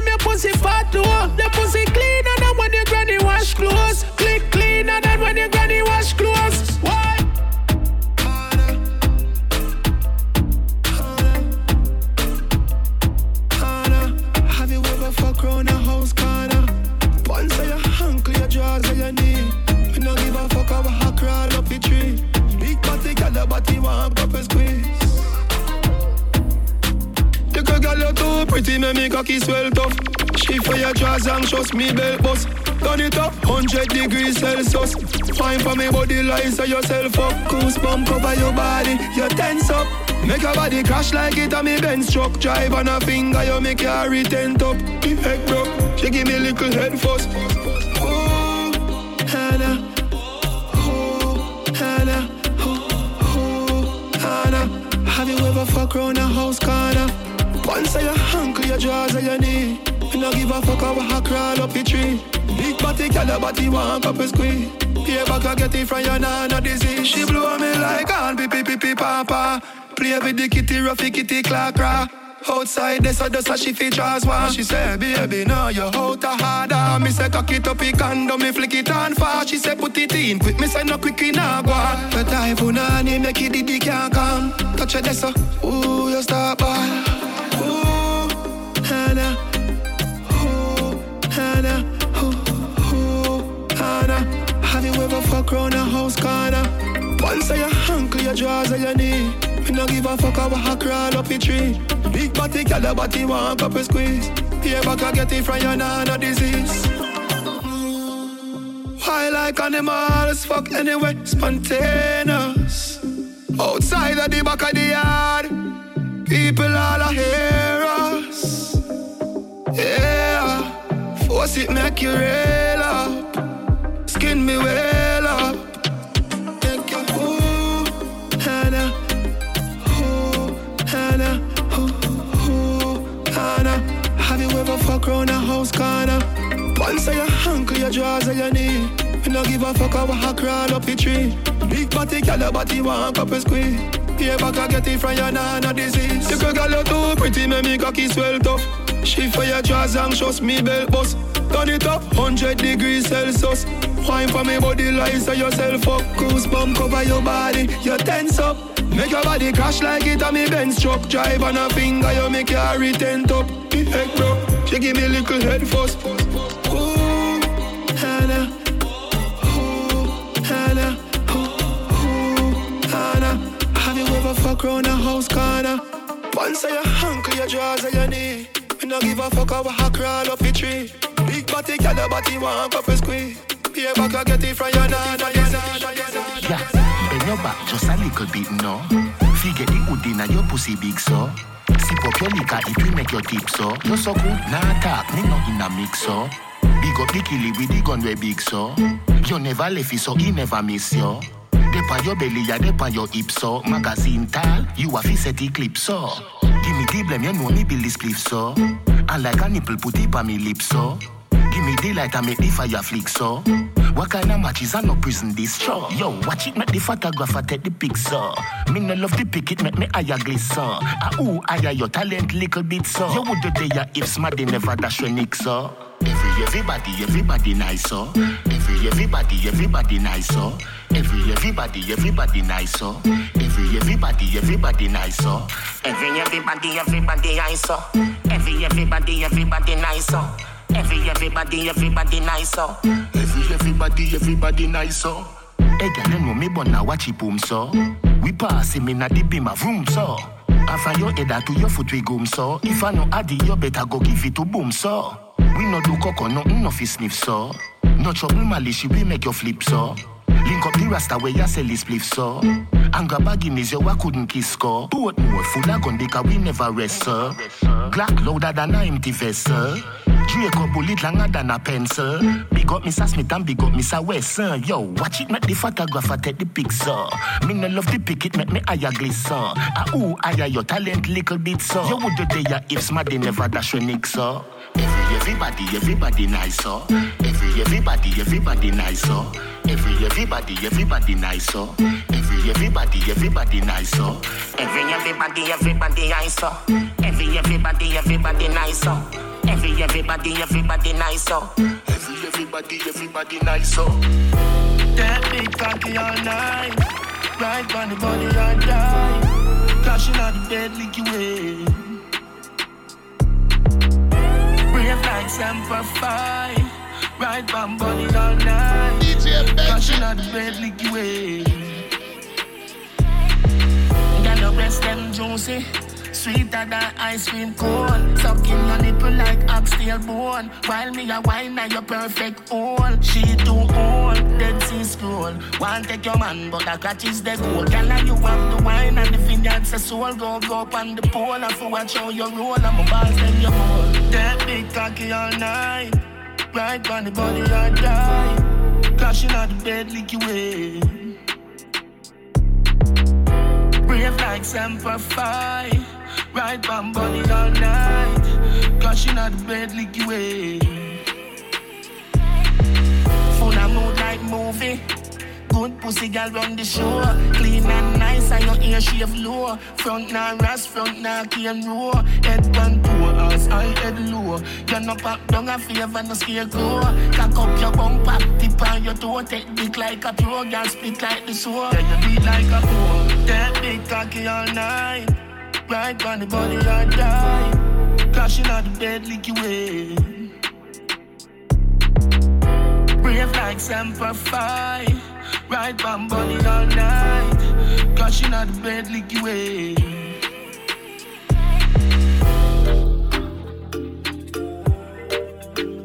[29.23, 29.97] cocky swell tough.
[30.37, 32.49] She for your and trust me belt bust.
[32.81, 34.95] Turn it up, 100 degrees Celsius.
[35.39, 37.33] Fine for me body, lies so yourself up.
[37.49, 39.87] Goosebump cover your body, you tense up.
[40.27, 42.33] Make your body crash like it on me Benz truck.
[42.41, 44.77] Drive on a finger, you make your retent up.
[45.05, 47.29] Me head broke, she give me a little head fuss.
[48.01, 48.73] Oh,
[49.29, 49.95] Hannah.
[50.75, 52.29] Oh, Hannah.
[52.59, 54.67] Oh, Hannah.
[55.09, 56.82] Have you ever fuck round a house corner?
[57.73, 59.81] Once say your uncle, your drawers or your knee.
[60.13, 62.23] You no give a fuck how crawl up the tree.
[62.59, 64.69] Big body, girl, your body want up a squeeze.
[65.07, 67.09] Pay back, I get it from your nana disease.
[67.09, 69.63] She blow me like on pee pee papa.
[69.97, 71.79] Play with the kitty, roughy kitty, clack.
[72.47, 74.53] Outside, this or this, so she features one.
[74.53, 77.03] She say, baby, now you out a harder.
[77.03, 79.49] Me say, cock it up, it condom, me flick it on fast.
[79.49, 82.11] She say, put it in quick, me say, no quick in a go on.
[82.11, 84.53] But I punani, make it diddy can't come.
[84.77, 85.33] Touch it, so,
[85.65, 87.12] ooh, you stop ball.
[88.85, 89.37] Hannah.
[90.33, 90.99] Ooh,
[91.31, 91.85] Hannah.
[92.23, 92.35] Ooh,
[92.95, 94.23] ooh, Hannah.
[94.67, 96.65] Have you ever fuck round a house corner?
[97.21, 99.29] Once say your uncle, your or your knee.
[99.65, 101.81] Me no give a fuck how crawl up the tree.
[102.13, 104.29] Big body, girl, your body want up a squeeze.
[104.61, 106.87] Pay back, I get it from your nana disease.
[109.05, 112.99] Why like animals, fuck anyway, spontaneous.
[113.61, 115.47] Outside of the back of the yard,
[116.27, 118.32] people all a hear us.
[119.75, 120.69] Yeah,
[121.27, 124.09] force it, make you rail up.
[124.09, 125.57] Skin me well up.
[126.63, 127.85] Make you ooh,
[128.39, 128.93] hannah,
[129.89, 130.55] ooh,
[130.87, 131.41] hana,
[131.79, 131.91] ooh,
[132.51, 133.25] ooh.
[134.19, 136.21] Have you ever fuck round a house corner?
[136.79, 138.89] Once I hunger your drawers and your knee.
[139.25, 141.35] You no give a fuck how I crawl up the tree.
[141.69, 143.81] Big body, girl, body want cup and squeeze.
[144.19, 146.31] Yeah, back I get it from your nana disease.
[146.31, 148.82] You could get look too pretty, make me cocky swell tough.
[149.05, 151.17] She your drawers and shows me belt bust.
[151.53, 153.67] Turn it up, 100 degrees Celsius.
[154.09, 156.03] Wine for me body like so yourself up.
[156.17, 158.57] Goosebump cover your body, you tense up.
[158.95, 161.09] Make your body crash like it on me Benz truck.
[161.09, 163.49] Drive on a finger, you make your retent up.
[163.73, 165.99] Heck bro, she give me little head first.
[166.05, 167.41] Ooh,
[167.97, 168.51] Hannah.
[169.45, 170.97] Ooh, Hannah.
[171.31, 173.35] Ooh, Hannah.
[173.79, 175.81] Have you ever fuck round a house corner?
[176.35, 178.49] Once your uncle, your drawers and your knee.
[178.83, 180.93] Me no give a fuck how I crawl up the tree.
[181.29, 183.39] Big body, girl, your body want cup of squeeze.
[183.73, 185.31] Pay back, I get it from your nana.
[186.43, 186.67] Yeah,
[187.09, 188.83] bend your back just a little bit, no.
[189.39, 191.31] Figure the hood inna your pussy big so.
[191.79, 193.77] Sip up your liquor, it will make your tip so.
[193.85, 196.29] You so good, nah talk, me no in a mix so.
[196.83, 198.75] Big up the killie with the gun way big so.
[199.29, 201.21] You never left it so he never miss you.
[201.53, 203.63] Dep on your belly, ya dep on your hip so.
[203.63, 206.11] Magazine tall, you a fi set the clip so.
[206.83, 208.55] Me the blame, you know me build this spliff so.
[208.57, 210.99] And like a nipple put it on me lips so.
[211.31, 213.37] Give me the light and make the fire flick so.
[213.95, 215.89] What kind of matches are no prison this show?
[215.91, 218.33] Yo, watch it, make the photographer take the picture.
[218.73, 220.59] Me no love the pick it, make me higher glisten.
[220.59, 223.13] Ah, ooh, higher your talent little bit so.
[223.13, 225.71] You would do there if smarty never dash your nick so.
[226.05, 228.11] Every everybody, everybody nice so.
[228.51, 230.59] Every everybody, everybody nice so.
[230.95, 233.01] Every everybody, everybody nice so.
[233.05, 235.47] Every everybody, everybody nice so.
[235.85, 237.83] Every everybody, everybody nice so.
[238.31, 240.21] Every everybody, everybody nice so.
[240.75, 242.77] Every everybody, everybody nice so.
[242.85, 245.25] Every everybody, everybody nice so.
[245.59, 247.71] Hey, girl, you know me wanna watch it boom so.
[248.23, 250.17] We pass him in a the beam of room so.
[250.49, 252.61] After your head to your foot we goom so.
[252.63, 255.17] If I know addy, you better go give it to boom so.
[255.39, 257.53] We no do coco, nothing no fi sniff so.
[257.99, 259.97] No trouble malice, we make you flip so.
[260.45, 262.41] Link up the rasta where you sell this spliff so.
[262.95, 264.89] And grab a Guinness, you I couldn't kiss score.
[264.89, 267.35] Boat more full of gun because we never rest sir.
[267.91, 269.81] Glock louder than a empty vessel.
[270.29, 272.21] Draco bullet longer than a pencil.
[272.53, 273.09] Big up Mr.
[273.09, 274.05] Smith and big up Mr.
[274.05, 274.63] Wesson.
[274.65, 277.07] Yo, watch it, make the photographer take the picture.
[277.47, 279.37] Me no love the pick it, make me higher glisten.
[279.37, 281.87] Ah, ooh, higher your talent little bit so.
[281.89, 284.45] You would do there if smarty never dash your nick so.
[284.77, 286.85] Every everybody, everybody nice so.
[287.25, 289.33] Every everybody, everybody nice so.
[289.69, 291.75] Every everybody, everybody nice so.
[292.13, 294.21] Every everybody, everybody nice so.
[294.59, 296.57] Every everybody, everybody nice so.
[297.05, 298.93] Every everybody, everybody nice so.
[299.49, 301.49] Every everybody, everybody nice so.
[301.57, 303.87] Every everybody, everybody nice so.
[304.97, 306.77] That big cocky all night.
[307.41, 309.21] Right on the body all die.
[309.83, 311.82] Crashing on the bed, lick
[314.93, 315.83] them like Semper
[317.19, 318.99] Ride Bamboni all night.
[319.01, 321.45] DJ Passion at Red Leaky Way.
[324.25, 325.92] Got the rest them juicy.
[326.23, 328.17] Sweeter than ice cream cone.
[328.19, 330.53] Sucking your nipple like oxtail bone.
[330.67, 332.95] While me a wine and your perfect hole.
[333.01, 335.35] She too old, dead sea scroll.
[335.59, 337.65] Want take your man, but the catch is the goal.
[337.65, 340.15] Girl, and you want the wine and the fiance soul.
[340.15, 342.55] Go go up on the pole and for watch how you roll.
[342.55, 344.13] And my balls then you hold.
[344.13, 345.91] That big cocky all night.
[346.55, 348.97] Right on the body I die.
[348.97, 350.81] Crashing on the bed, lick you away.
[353.89, 355.82] Brave like Semper Fi.
[356.35, 358.81] Right bam body all night.
[358.81, 360.59] Crashing on the bed, you away.
[363.39, 364.81] Full of mood like movie.
[365.49, 367.03] Good pussy girl run the show.
[367.35, 369.57] Clean and nice and your ear shave low.
[369.77, 371.93] Front now ras, front now cane row.
[372.25, 374.39] Head pan toe, ass high, head low.
[374.69, 376.81] You no pop down a favor, no scarecrow.
[377.13, 379.23] Cock up your bumper, tip on your toe.
[379.23, 381.75] Take dick like a pro, girl spit like the sword.
[381.75, 383.27] Yeah, you beat like a pro.
[383.27, 385.32] That big cocky all night.
[385.69, 388.09] Right on the body I die.
[388.13, 389.97] Crashing on the bed, lick you away.
[393.03, 394.87] Brave like Semper Fi.
[395.49, 397.97] Right on body all night.
[397.97, 399.75] Crashing on the bed, lick you away.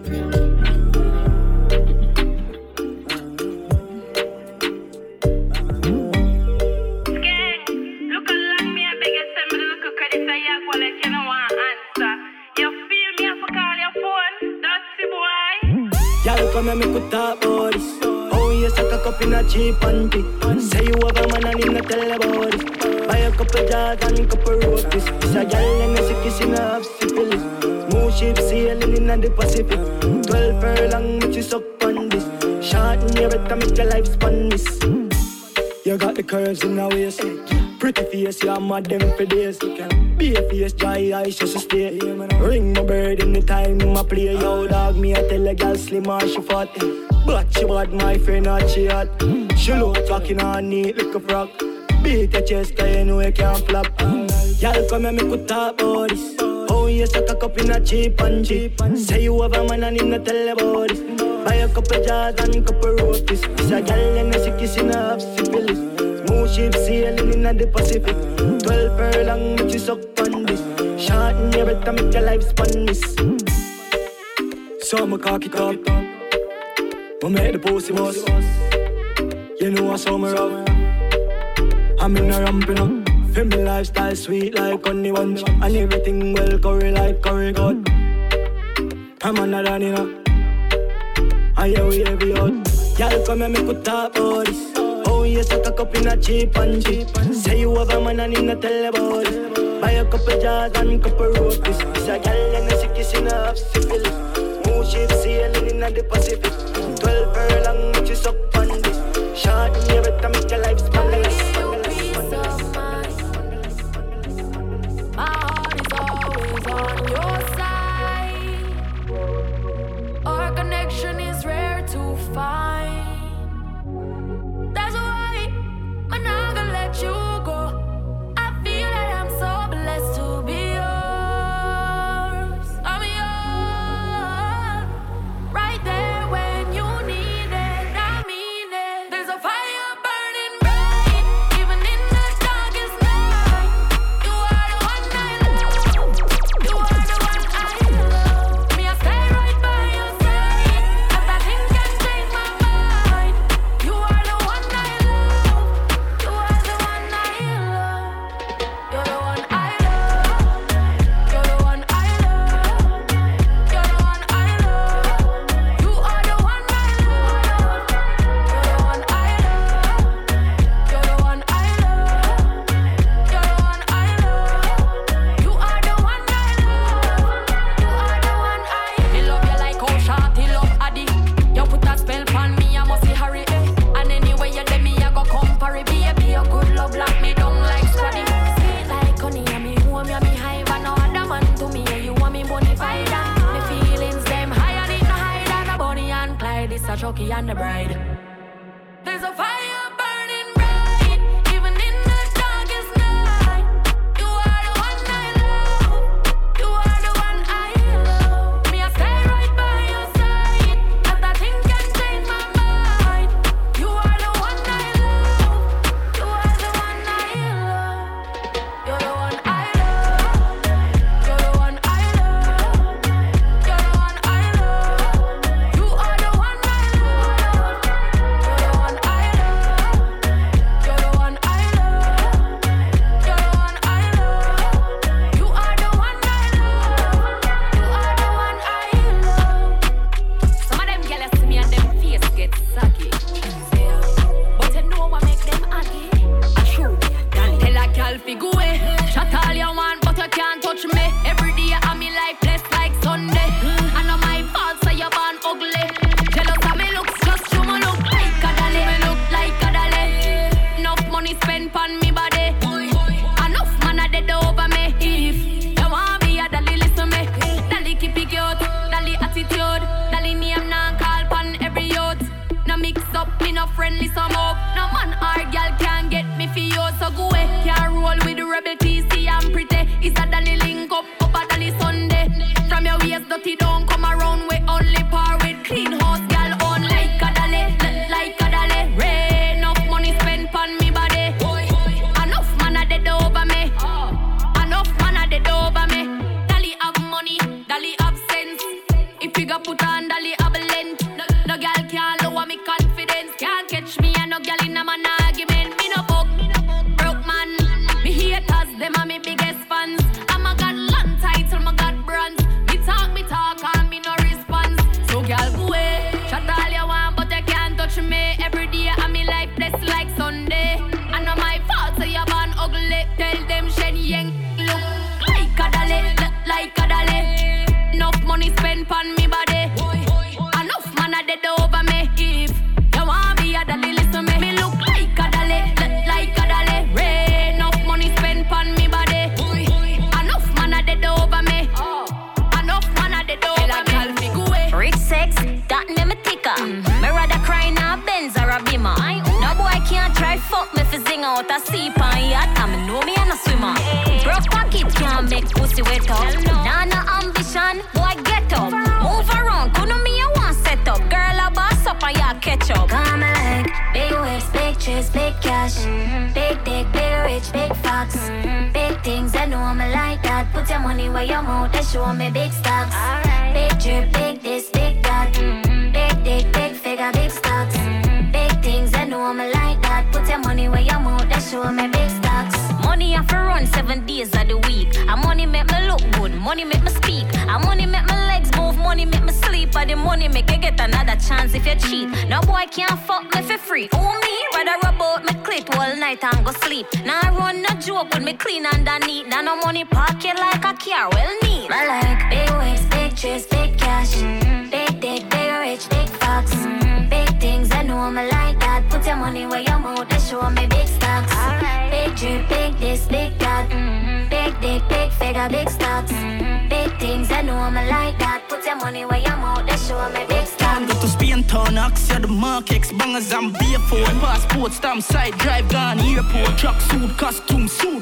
[0.09, 0.46] Look
[16.57, 17.99] Come and make talk about this.
[18.01, 20.23] Oh, you suck a cup in a cheap panty.
[20.59, 23.05] Say you have a man and him not tell about this.
[23.05, 25.05] Buy a couple jars and couple rotis.
[25.05, 27.43] This a girl and a sick in a half syphilis.
[27.91, 29.79] Smooth ship sailing in the Pacific.
[30.25, 32.25] Twelve furlong, make you suck on this.
[32.67, 34.65] Short in your better make your life span this.
[35.85, 37.21] You got the curves in the waist.
[37.79, 39.59] Pretty face, you're mad them for days.
[40.17, 41.99] Be a face, dry eyes, just to stay.
[42.39, 44.33] Ring my bird in the time I play.
[44.33, 46.69] Yo, dog, me, I tell a girl slim or she fat.
[47.25, 49.07] But she bad, my friend, not she hot.
[49.55, 51.49] She look talking on neat like a frog.
[52.01, 53.87] Beat your chest, I know you can't flop.
[54.59, 56.35] Y'all come and make we talk about this.
[56.39, 58.81] Oh, you suck a cup in a cheap and cheap.
[58.95, 60.99] Say you have a man and him not tell about this.
[61.45, 63.43] Buy a couple jars and a couple roasties.
[63.59, 65.77] It's a gal and a sick kissing up syphilis.
[66.27, 68.15] Smooth ship sailing in the Pacific.
[68.63, 69.99] Twelve furlong, make you suck
[70.97, 71.07] on this.
[71.07, 73.15] Short in your better make your life span miss.
[74.81, 75.75] So I'ma cock it up.
[77.29, 78.17] Make the pussy boss.
[79.59, 80.69] You know I saw me rough.
[81.99, 83.33] I'm in a ramping up.
[83.33, 85.43] Feel lifestyle sweet like honey bunch.
[85.47, 87.87] And everything well curry like curry god.
[89.21, 90.23] I'm another nina.
[91.57, 92.53] I hear we every out.
[92.97, 94.47] Y'all come and make we talk about.
[95.09, 97.09] Oh, you suck a cup in a cheap and cheap.
[97.33, 99.66] Say you have a man and tell about it.
[99.81, 101.79] Buy a couple jars and couple roasties.
[101.95, 104.09] It's a gal and a kissing up syphilis.
[104.63, 106.51] Smooth ship sailing in the Pacific.
[106.99, 108.97] Twelve furlong, make you suck on this.
[109.39, 111.06] Short in your better make your life spanless.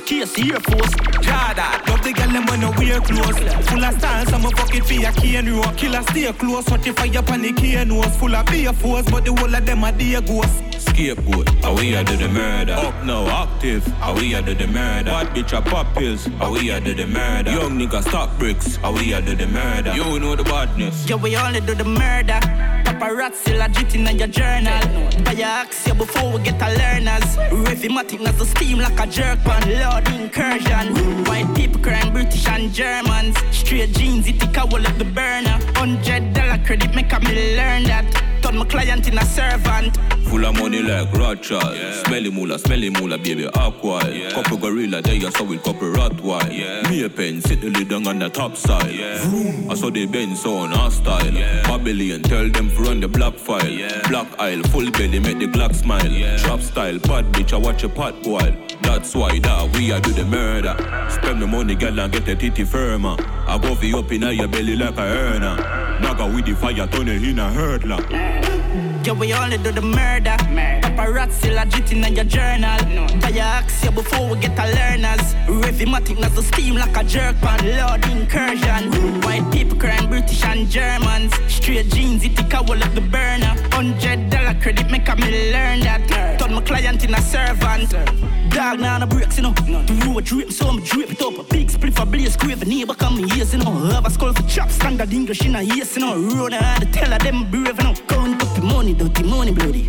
[0.06, 0.92] Suitcase, Air Force.
[1.22, 3.38] Jada, love the girl them when no wear clothes.
[3.70, 5.72] Full of style, some fuck it for your cane row.
[5.76, 7.90] Killer stay close, what if I up on the cane?
[7.90, 10.75] Full of beer force, but the whole of them are dear ghosts.
[10.96, 12.72] Scapegoat, we are do the murder.
[12.72, 13.86] Up now, active,
[14.16, 15.12] we are do the murder.
[15.12, 17.52] Bad bitch a pop pills, we are do the murder.
[17.52, 19.94] Young nigga stop bricks, we are do the murder.
[19.94, 21.06] You know the badness.
[21.06, 22.40] Yeah, we only do the murder.
[22.86, 24.80] Paparazzi legit in your journal.
[25.26, 27.26] Buy your axia before we get a learners.
[27.52, 29.68] Rhythmatic as the steam like a jerk pan.
[29.82, 31.26] Lord incursion.
[31.26, 33.36] White people crying British and Germans.
[33.52, 35.60] Straight jeans, it take a wall of the burner.
[35.76, 38.06] Hundred dollar credit make a me learn that.
[38.42, 39.98] Turn my client in a servant.
[40.30, 41.78] Full of money like Rothschild.
[42.06, 44.02] Smelly moolah, smelly moolah, baby, aqua.
[44.32, 46.52] Couple gorilla, there you saw with couple Rottweil.
[46.52, 46.90] Yeah.
[46.90, 48.92] Me a pen, sit the lid down on the top side.
[49.22, 49.70] Vroom.
[49.70, 51.32] I saw the bend so on hostile.
[51.64, 53.62] Babylon, tell them to run the black file.
[54.10, 56.40] Black aisle, full belly, make the Glock smile.
[56.40, 58.54] Trap style, bad bitch, I watch a pot boil.
[58.82, 60.76] That's why that we a do the murder.
[61.10, 63.16] Spend the money, girl, and get the titty firmer.
[63.48, 65.56] I go for you up in your belly like a earner.
[66.02, 68.55] Naga with the fire, turn it in a hurdler.
[69.06, 70.36] Yeah, we only do the murder.
[70.82, 72.80] Paparazzi legit in your journal.
[73.22, 75.36] Buy your axia before we get a learners.
[75.46, 77.60] Rhythmatic as the steam like a jerk pan.
[77.78, 79.22] Lord incursion.
[79.22, 81.36] White people crying British and Germans.
[81.48, 83.54] Straight jeans, it take a wall of the burner.
[83.72, 86.40] Hundred dollar credit make a me learn that.
[86.40, 87.92] Turn my client in a servant.
[88.50, 89.52] Dog now the breaks, you know.
[89.52, 91.48] The road drip, so I'm drip it up.
[91.50, 93.72] Big split for blaze, grave neighbor come ears, you know.
[93.92, 96.18] Have a skull for chop, standard English in a yes, you know.
[96.18, 97.94] Run out the teller, them brave, you know.
[98.08, 99.88] Count up the money, dirty money, bloody.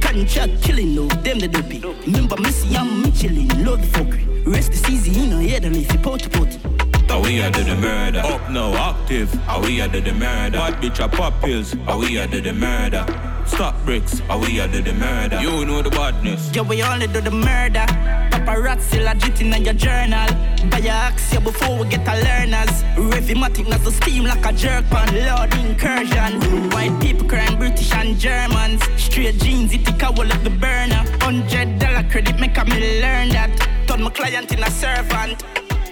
[0.00, 1.80] Contract killing, no, them the dopey.
[2.06, 4.46] Remember Missy, I'm Michelin, love the fuckery.
[4.46, 6.89] Rest is easy, you know, and if you pot pot.
[7.10, 8.20] How we a do the murder.
[8.20, 9.32] Up now, active.
[9.42, 10.58] How we a do the murder.
[10.58, 11.72] Bad bitch a pop pills.
[11.84, 13.04] How we a do the murder.
[13.46, 14.20] Stop bricks.
[14.20, 15.40] How we a do the murder.
[15.40, 16.54] You know the badness.
[16.54, 17.84] Yeah, we only do the murder.
[18.30, 20.28] Paparazzi legit in your journal.
[20.70, 22.70] Buy your axia before we get a learners.
[22.94, 25.10] Rhythmatic as the steam like a jerk pan.
[25.26, 26.70] Lord incursion.
[26.70, 28.84] White people crying British and Germans.
[28.96, 31.02] Straight jeans, it take a wall of the burner.
[31.20, 33.50] Hundred dollar credit make a me learn that.
[33.88, 35.42] Turn my client in a servant.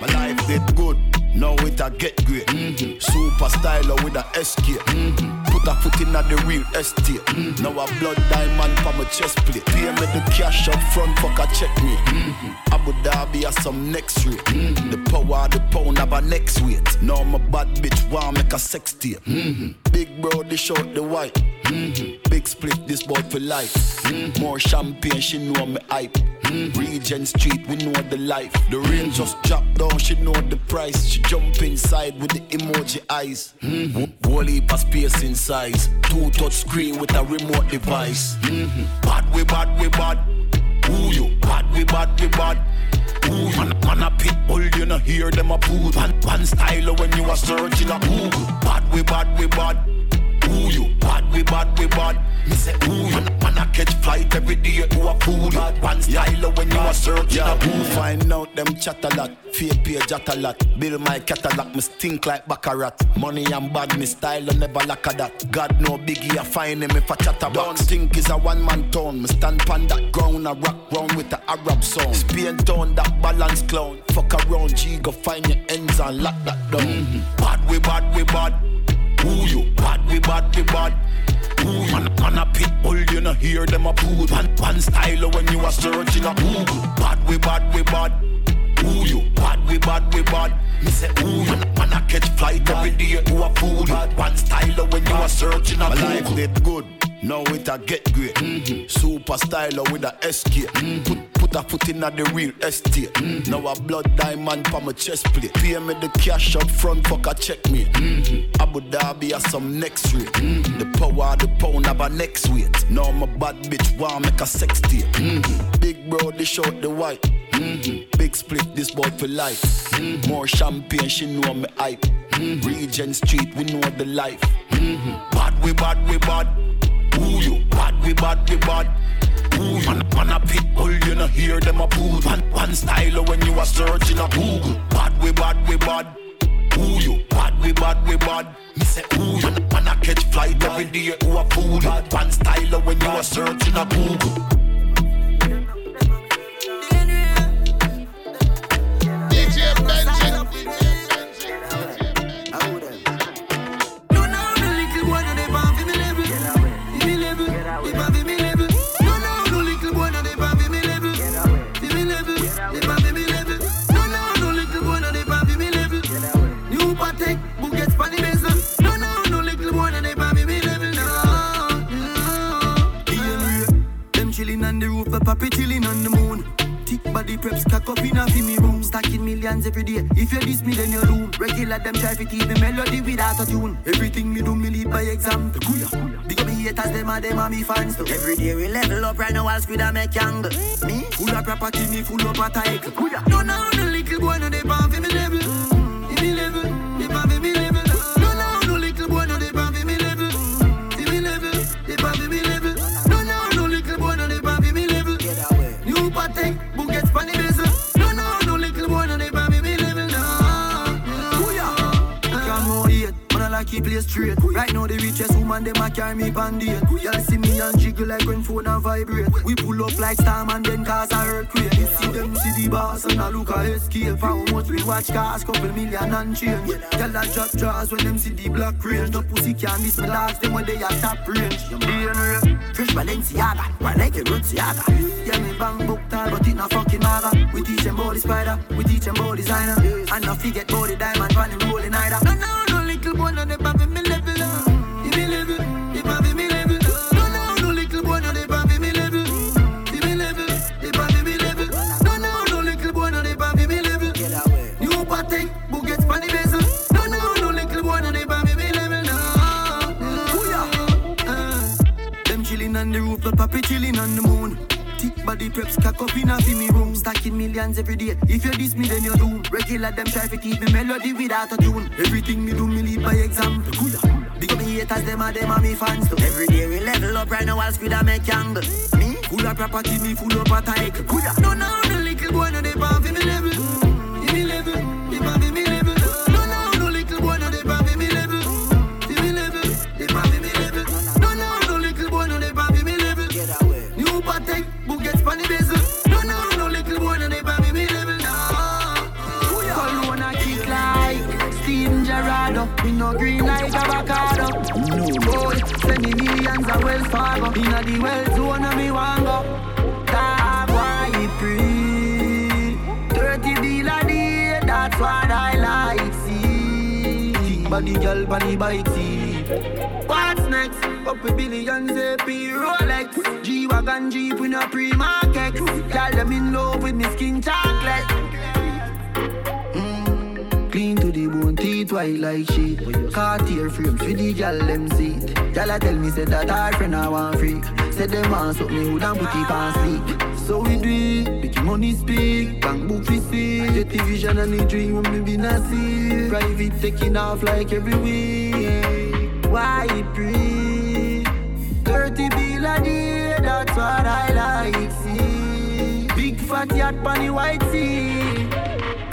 [0.00, 0.96] My life get good,
[1.34, 2.46] now it a get great.
[2.46, 3.00] Mm-hmm.
[3.00, 4.78] Super styler with a escape.
[4.94, 5.44] Mm-hmm.
[5.50, 7.20] Put a foot in at the real estate.
[7.26, 7.62] Mm-hmm.
[7.62, 9.64] Now a blood diamond for my chest plate.
[9.66, 11.96] Pay me the cash up front, fuck a check me.
[11.96, 12.74] Mm-hmm.
[12.74, 14.38] Abu Dhabi has some next rate.
[14.46, 14.90] Mm-hmm.
[14.90, 17.02] The power of the pound have a next weight.
[17.02, 19.24] Now my bad bitch want make a sex tape.
[19.24, 19.90] Mm-hmm.
[19.90, 21.34] Big bro, dish short the white.
[21.64, 22.30] Mm-hmm.
[22.30, 23.74] Big split, this boy for life.
[24.04, 24.42] Mm-hmm.
[24.42, 26.16] More champagne, she know me hype.
[26.48, 26.80] Mm-hmm.
[26.80, 28.52] Regent Street, we know the life.
[28.70, 31.06] The rain just drop down, she know the price.
[31.06, 33.54] She jump inside with the emoji eyes.
[33.60, 34.26] Mm-hmm.
[34.26, 35.90] Whole heap of space in size.
[36.04, 38.36] Two touch screen with a remote device.
[38.36, 39.00] Mm-hmm.
[39.02, 40.18] Bad we bad we bad.
[40.86, 41.36] Who you?
[41.40, 42.58] Bad we bad we bad.
[43.26, 45.90] Ooh, man, man a pit bull, you know hear them a poo.
[45.90, 48.46] One, one style when you are searching a Google.
[48.62, 49.76] Bad we bad we bad.
[50.48, 50.94] Who you?
[51.00, 52.16] Bad we bad, we bad.
[52.48, 55.54] Me say, ooh, man, man, I catch flight every day to a food.
[55.82, 57.84] One style when you are searching Yeah, a who pool.
[57.94, 60.56] find out them chat a lot, fake page chat a lot.
[60.78, 62.96] Build my catalog, me stink like baccarat.
[63.18, 65.50] Money and bad, me style and never lack of that.
[65.50, 68.64] God no biggie, I find him if I chat a Don't think is a one
[68.64, 69.20] man town.
[69.22, 72.16] Me stand pan that ground, I rock round with the Arab sound.
[72.16, 74.00] Spain town, that balance clown.
[74.12, 76.80] Fuck around, G, go find your ends and lock that down.
[76.86, 77.36] Mm-hmm.
[77.36, 78.54] Bad, we bad, we bad.
[79.20, 79.74] Who you?
[80.08, 80.92] Bad, we bad, we bad.
[81.60, 84.26] Who man, man a pit bull, you know hear them a poo.
[84.26, 86.82] One, one style when you are searching a Google.
[86.96, 88.12] Bad, we bad, we bad.
[88.80, 89.30] Who you?
[89.34, 90.54] Bad, we bad, we bad.
[90.82, 93.90] Me say, ooh, man, man a catch flight every day to a food.
[94.16, 96.86] One style when you are searching a My life did good,
[97.22, 98.36] now it a get great.
[98.90, 100.72] Super styler with a SK.
[101.04, 103.10] Put, put a foot in at the real estate.
[103.48, 105.52] Now a blood diamond for my chest plate.
[105.54, 107.86] Pay me the cash up front, fuck a check me.
[108.60, 110.32] Abu Dhabi has some next rate.
[110.32, 112.88] The power the pound have a next weight.
[112.90, 115.06] Now my bad bitch want make a sex tape.
[115.80, 117.22] Big bro, they short the white.
[118.16, 120.00] Big split, this boy for life.
[120.28, 122.04] More champagne, she know me hype.
[122.38, 124.40] Regent Street, we know the life.
[125.32, 126.46] Bad, we bad, we bad.
[127.28, 127.64] Who you?
[127.66, 128.86] Bad, we bad, we bad.
[129.54, 132.20] Who man, man a pit bull, you know hear them a poo.
[132.22, 134.80] One, one style when you are searching a Google.
[134.88, 136.06] Bad, we bad, we bad.
[136.72, 137.22] Who you?
[137.28, 138.46] Bad, we bad, we bad.
[138.76, 141.84] Me say, ooh, man, man a catch flight every day to a food.
[142.12, 144.57] One style when you are searching a Google.
[175.28, 176.44] The the puppy chilling on the moon.
[176.86, 178.82] Thick body preps, cock up in a me room.
[178.82, 180.06] Stacking millions every day.
[180.16, 181.30] If you diss me, then you doom.
[181.38, 183.76] Regular them try to keep the melody without a tune.
[183.86, 185.60] Everything me do, me lead by example.
[186.26, 188.06] Big up me haters, them are them are me fans too.
[188.06, 190.50] Every day we level up right now, I'll squid and make angle.
[190.86, 192.92] Me, full of property, me full of a title.
[193.28, 195.08] No, no, no little boy, no, they pan for me
[214.18, 214.54] straight.
[214.54, 216.82] Right now, the richest woman, them a carry me bandit.
[217.02, 219.28] Y'all see me and jiggle like when phone a vibrate.
[219.44, 221.74] We pull up like storm and then cause a earthquake.
[221.74, 224.18] You see them see the boss and I look a escape.
[224.18, 226.68] How much we watch cars, couple million and change.
[226.68, 229.12] Y'all a drop jaws when them see the black range.
[229.12, 231.62] No pussy can't miss my dogs, them when they a top range.
[232.74, 234.84] Fresh Balenciaga, one like a Rootsiaga.
[235.26, 237.50] Yeah, me bang book tall, but it not fucking maga.
[237.52, 239.76] We teach them about the spider, we teach them about designer.
[240.12, 242.24] And not forget the diamond, running rolling either.
[242.24, 243.77] No, no, no, little boy, no, pan
[265.48, 266.94] Preps, cock up in a me room.
[266.94, 268.16] Stacking millions every day.
[268.28, 269.42] If you diss me, then you doom.
[269.50, 271.90] Regular them try to keep me melody without a tune.
[271.98, 273.72] Everything me do, me lead by example.
[274.38, 276.16] Big me haters, them are them are me fans too.
[276.18, 278.62] Every day we level up right now, I'll squid and make angle.
[278.98, 280.60] Me, full of property, me full of a.
[280.60, 281.40] Kuya.
[281.40, 282.60] No, no, no little boy, no
[317.78, 319.46] body girl on the bike seat.
[320.08, 320.80] What's next?
[321.04, 322.26] Couple billions AP
[322.62, 323.44] Rolex.
[323.44, 325.54] G wagon Jeep with a pre-market.
[325.54, 328.08] Girl them in love with me skin chocolate.
[329.74, 332.80] Mm, clean to the bone, teeth white like sheet.
[333.12, 335.34] Cartier frames for the gal them seat.
[335.54, 337.64] Gal tell me say that her friend I want freak.
[337.92, 340.37] Said them want something me would and put it on sleep.
[340.48, 342.62] So we do it, make money speak.
[342.62, 343.58] Bank book we see.
[343.68, 345.36] Get the vision and the dream when be
[345.68, 346.30] see.
[346.30, 349.44] Private taking off like every week.
[349.52, 351.28] Why breathe?
[352.30, 356.06] bill a day, that's what I like see.
[356.16, 358.48] Big fat yacht pon the white sea.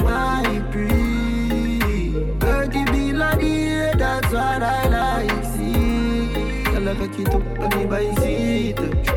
[0.05, 2.39] Why breathe?
[2.39, 6.63] Thirty bill a day, that's what I like see.
[6.73, 7.87] I cock it up on the
[8.77, 9.14] the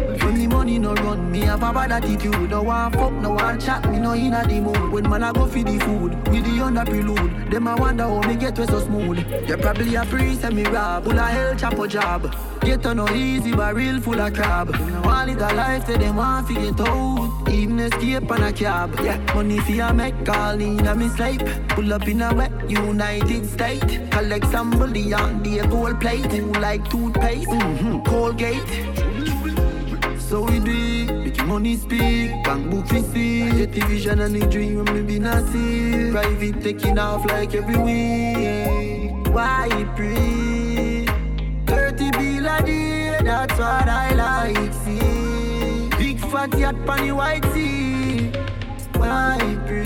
[0.69, 2.51] money no run, me have a bad attitude.
[2.51, 4.93] No one fuck, no one chat, me no inna the mood.
[4.93, 7.51] When man I go for the food, with the under prelude.
[7.51, 9.19] Them I wonder how me get way so smooth.
[9.49, 12.35] You probably a priest and me rob, full of hell chop a job.
[12.61, 14.75] Get to no easy, but real full of crab.
[15.05, 17.49] All it a life, say them want to get out.
[17.49, 18.95] Even escape on a cab.
[19.03, 21.43] Yeah, money for a make all in a me sleep.
[21.69, 24.11] Pull up in a wet United State.
[24.11, 26.31] Collect some bully on the gold plate.
[26.61, 27.49] Like toothpaste?
[27.49, 28.01] Mm-hmm.
[28.03, 29.08] Colgate.
[30.29, 33.51] So we do make money speak, bank book we see.
[33.51, 36.11] Get the vision and the dream when me be not see.
[36.11, 39.27] Private taking off like every week.
[39.35, 41.07] Why pre?
[41.65, 45.89] 30 bill a day, that's what I like see.
[45.97, 48.31] Big fat yacht the white sea.
[49.01, 49.83] Why pre?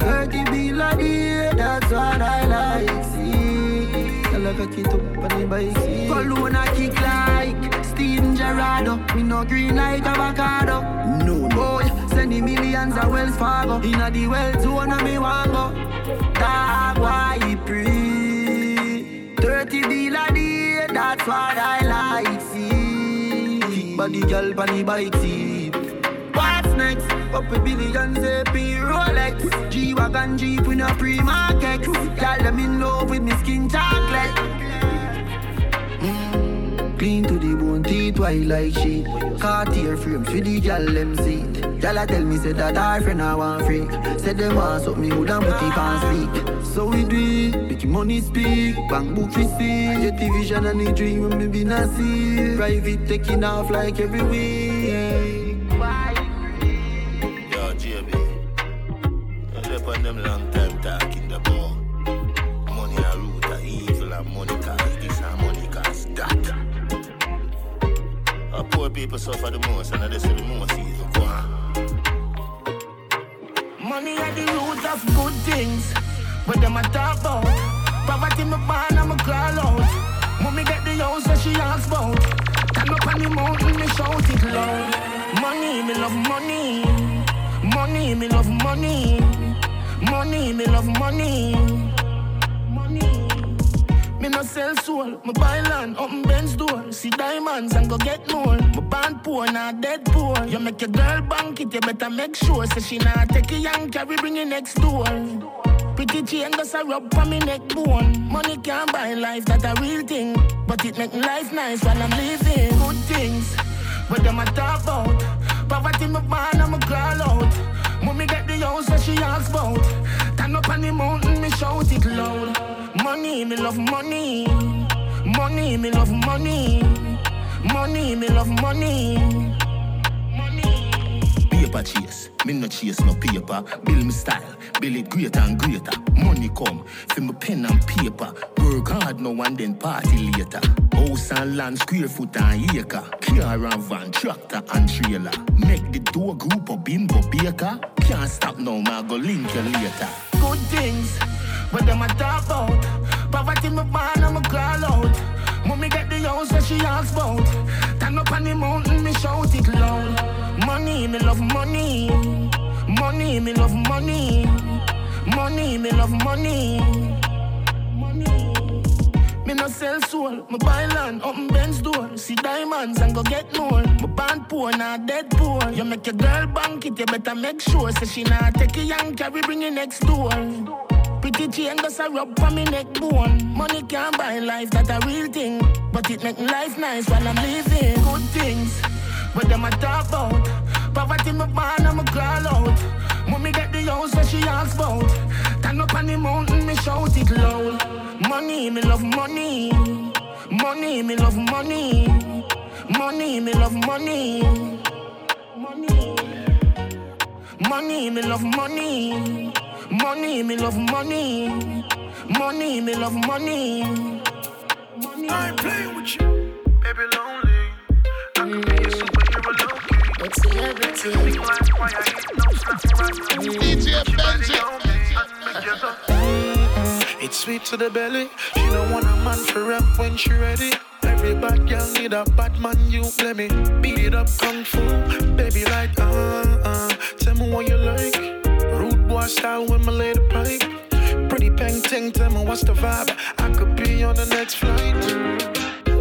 [0.00, 4.02] 30 bill a day, that's what I like see.
[4.36, 6.08] I cock it up on the bike.
[6.08, 8.86] Cologne a kick like Steven Gerrard.
[9.14, 10.80] Me no green like avocado.
[11.24, 13.80] No, boy, oh, send the millions of Wells Fargo.
[13.82, 15.64] Inna the well zone, a me want go.
[16.34, 19.34] Dog, why pre?
[19.36, 22.40] Thirty bill a day, that's what I like.
[22.40, 25.74] See, body girl the bike seat.
[26.34, 27.10] What's next?
[27.34, 28.54] Up a billions, AP
[28.90, 34.61] Rolex G-Wagon Jeep in a pre-market Girl, them in love with me skin chocolate
[37.02, 39.04] Clean to the bone, teeth white like sheet
[39.40, 43.20] Cartier frames for the gal them seat Gal a tell me say that her friend
[43.20, 43.90] I want freak.
[44.20, 46.64] Said them want something me would and put it on speak?
[46.64, 48.76] So we do it, make money speak.
[48.88, 52.54] Bank book we see the vision and the dream me be not see.
[52.54, 55.11] Private taking off like every week
[69.02, 71.06] people suffer the most and this is the most evil.
[73.82, 75.92] Money are the root of good things.
[76.46, 77.44] But them a talk about.
[78.06, 79.82] Poverty me born me crawl out.
[80.40, 82.16] Mommy get the house that she asks about.
[82.70, 84.94] Stand up on the mountain, me shout it loud.
[85.40, 86.84] Money, me love money.
[87.74, 89.18] Money, me love money.
[90.12, 90.86] Money, me love.
[90.86, 91.91] Money.
[94.22, 96.92] Me no sell soul, me buy land up in Ben's door.
[96.92, 98.56] See diamonds and go get more.
[98.56, 100.36] Me born poor, not dead poor.
[100.46, 102.64] You make your girl bank it, you better make sure.
[102.66, 105.06] Say she not take a young carry bring it next door.
[105.96, 108.28] Pretty chain goes a rub for me neck bone.
[108.30, 110.36] Money can't buy life, that a real thing.
[110.68, 112.78] But it make life nice while I'm living.
[112.78, 113.56] Good things,
[114.08, 115.20] but them a talk about.
[115.68, 118.04] Poverty me born and me crawl out.
[118.04, 119.82] Mommy get the house that she asks about.
[120.36, 122.81] Turn up on the mountain, me shout it loud.
[122.96, 124.46] Money, me love money.
[125.24, 126.82] Money, me love money.
[127.72, 129.16] Money, me love money.
[131.50, 133.64] Paper chase, me no chase no paper.
[133.84, 134.42] Build me style,
[134.80, 135.92] build it greater and greater.
[136.16, 136.84] Money come,
[137.14, 138.32] fill me pen and paper.
[138.58, 140.60] Work hard now and then party later.
[140.92, 143.04] House and land, square foot and acre.
[143.20, 145.32] Car and van, tractor and trailer.
[145.56, 147.80] Make the door group of bimbo baker.
[148.02, 150.08] Can't stop now, ma go link you later.
[150.32, 151.18] Good things,
[151.72, 152.82] but them a talk about.
[153.32, 155.66] Poverty me and me crawl out.
[155.66, 157.46] Mommy get the house that she asks about.
[157.96, 160.66] Stand up on the mountain, me shout it loud.
[160.66, 162.10] Money, me love money.
[162.86, 164.44] Money, me love money.
[165.34, 166.78] Money, me love money.
[167.94, 168.54] Money.
[169.46, 172.16] Me no sell soul, me buy land up in Ben's door.
[172.16, 173.82] See diamonds and go get more.
[173.82, 175.60] Me born poor, not dead poor.
[175.70, 177.90] You make your girl bank it, you better make sure.
[177.92, 180.30] Say she not take a young carry bring it next door.
[181.22, 183.54] Pretty chain goes a rub for me neck bone.
[183.56, 185.62] Money can't buy life, that a real thing.
[185.92, 187.94] But it make life nice while I'm living.
[188.02, 188.82] Good things,
[189.32, 190.48] but them a talk about.
[190.92, 192.78] Poverty me born and me crawl out.
[193.28, 195.08] Mommy get the house that she asks about.
[195.60, 197.80] Stand up on the mountain, me shout it loud.
[198.28, 199.70] Money, me love money.
[200.50, 202.08] Money, me love money.
[202.98, 204.42] Money, me love money.
[207.60, 209.52] Money, me love money.
[209.92, 211.48] Money, me love money.
[212.38, 213.82] Money, me love money.
[213.82, 216.28] I ain't playing with you,
[216.80, 217.68] baby lonely.
[218.36, 220.00] I could be a superhero low key.
[220.24, 221.10] It's celebrity.
[223.60, 223.86] DJ
[224.16, 224.56] Benji.
[227.20, 228.30] It's sweet to the belly.
[228.54, 230.72] She don't want a man for rap when she ready.
[231.02, 233.48] Every Every bad girl need a bad man, you let me
[233.82, 234.80] beat it up kung fu.
[235.36, 236.88] Baby, like, uh, uh,
[237.18, 238.41] tell me what you like.
[239.22, 240.62] Boy style when my lady pipe.
[241.28, 243.14] Pretty painting, tell me what's the vibe.
[243.38, 244.98] I could be on the next flight.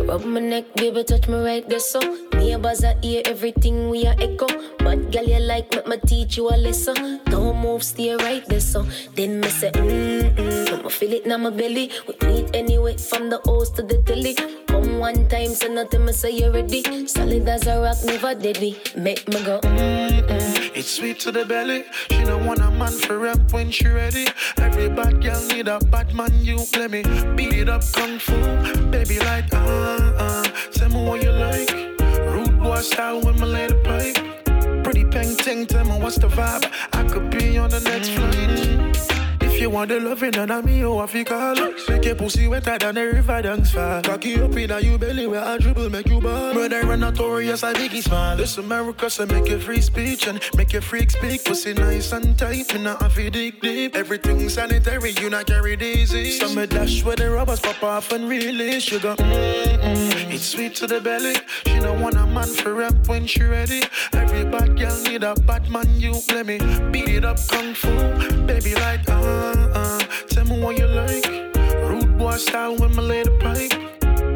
[0.10, 2.00] Rub my neck, baby, touch me right there, so.
[2.34, 4.48] Neighbors are hear everything we are echo.
[4.80, 7.22] But girl, you like, make me teach you a lesson.
[7.26, 8.88] Don't move, stay right there, so.
[9.14, 10.74] Then me say, mm-mm.
[10.74, 11.92] I'ma feel it in my belly.
[12.08, 14.34] We do it anyway, from the house to the telly
[14.66, 17.06] Come one time, say nothing, me say you ready.
[17.06, 21.84] Solid as a rock, never deady Make me go, mm-mm It's sweet to the belly.
[22.10, 24.26] She don't want a man for ramp when she ready.
[24.58, 26.34] Every bad girl need a bad man.
[26.42, 27.04] You let me
[27.36, 28.34] beat it up kung fu.
[28.90, 30.44] Baby like uh uh.
[30.72, 31.70] Tell me what you like.
[32.34, 34.18] Rude boy style with my lady pipe.
[34.84, 35.68] Pretty painting.
[35.68, 36.66] Tell me what's the vibe.
[36.94, 38.51] I could be on the next flight.
[39.72, 41.56] You want the loving, then I'm me, you have to call.
[41.88, 44.02] Make your pussy wetter than the river dance fall.
[44.02, 46.54] Cocky up in you belly where I dribble, make you ball.
[46.54, 48.36] Murder and notorious, I biggie smile.
[48.36, 51.46] This America, so make your free speech and make your freak speak.
[51.46, 53.96] Pussy nice and tight, me not have to dig deep.
[53.96, 56.42] Everything sanitary, you not carry disease.
[56.42, 58.84] Some dash where the rubbers pop off and release.
[58.84, 60.34] Sugar, mm-mm.
[60.34, 61.36] It's sweet to the belly.
[61.66, 63.84] She don't want a man for ramp when she ready.
[64.12, 65.88] Every bad girl need a bad man.
[65.96, 66.58] You let me
[66.92, 67.88] beat it up kung fu.
[68.46, 70.00] Baby like uh uh.
[70.30, 71.26] Tell me what you like.
[71.90, 73.74] Rude boy style when my lady pipe.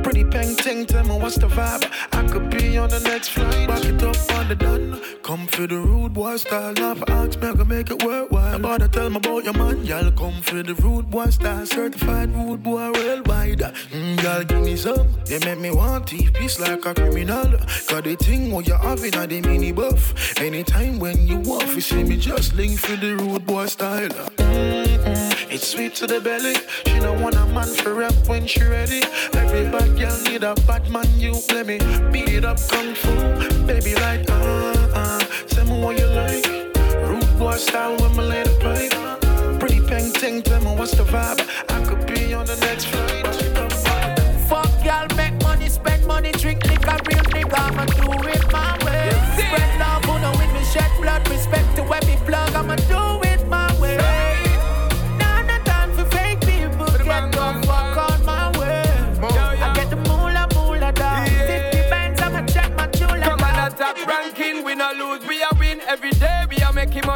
[0.04, 1.90] Pretty painting, tell me what's the vibe.
[2.12, 3.68] I could be on the next flight.
[3.68, 5.02] Back it up on the done.
[5.24, 6.74] Come for the rude boy style.
[6.74, 8.56] Now for ask me, I can make it worthwhile.
[8.56, 10.12] About to tell me about your man, y'all.
[10.12, 11.66] Come for the rude boy style.
[11.66, 13.62] Certified rude boy worldwide.
[13.92, 15.08] Mm, y'all give me some.
[15.26, 17.58] They make me want teeth piece like a criminal.
[17.88, 20.40] Cause the thing what you having at the mini buff.
[20.40, 24.10] Anytime when you off, you see me just link for the rude boy style.
[24.10, 25.15] Mm-mm.
[25.56, 26.56] It's sweet to the belly.
[26.86, 29.02] She don't want a man for rap when she ready.
[29.34, 31.08] Every bad girl need a bad man.
[31.16, 31.78] You let me
[32.12, 33.14] beat it up kung fu.
[33.66, 35.20] Baby like uh uh.
[35.48, 36.46] Tell me what you like.
[37.08, 38.92] Rude boy style with my lady pipe.
[39.58, 40.42] Pretty painting.
[40.42, 41.40] Tell me what's the vibe.
[41.70, 43.26] I could be on the next flight.
[44.50, 46.65] Fuck y'all, make money, spend money, drink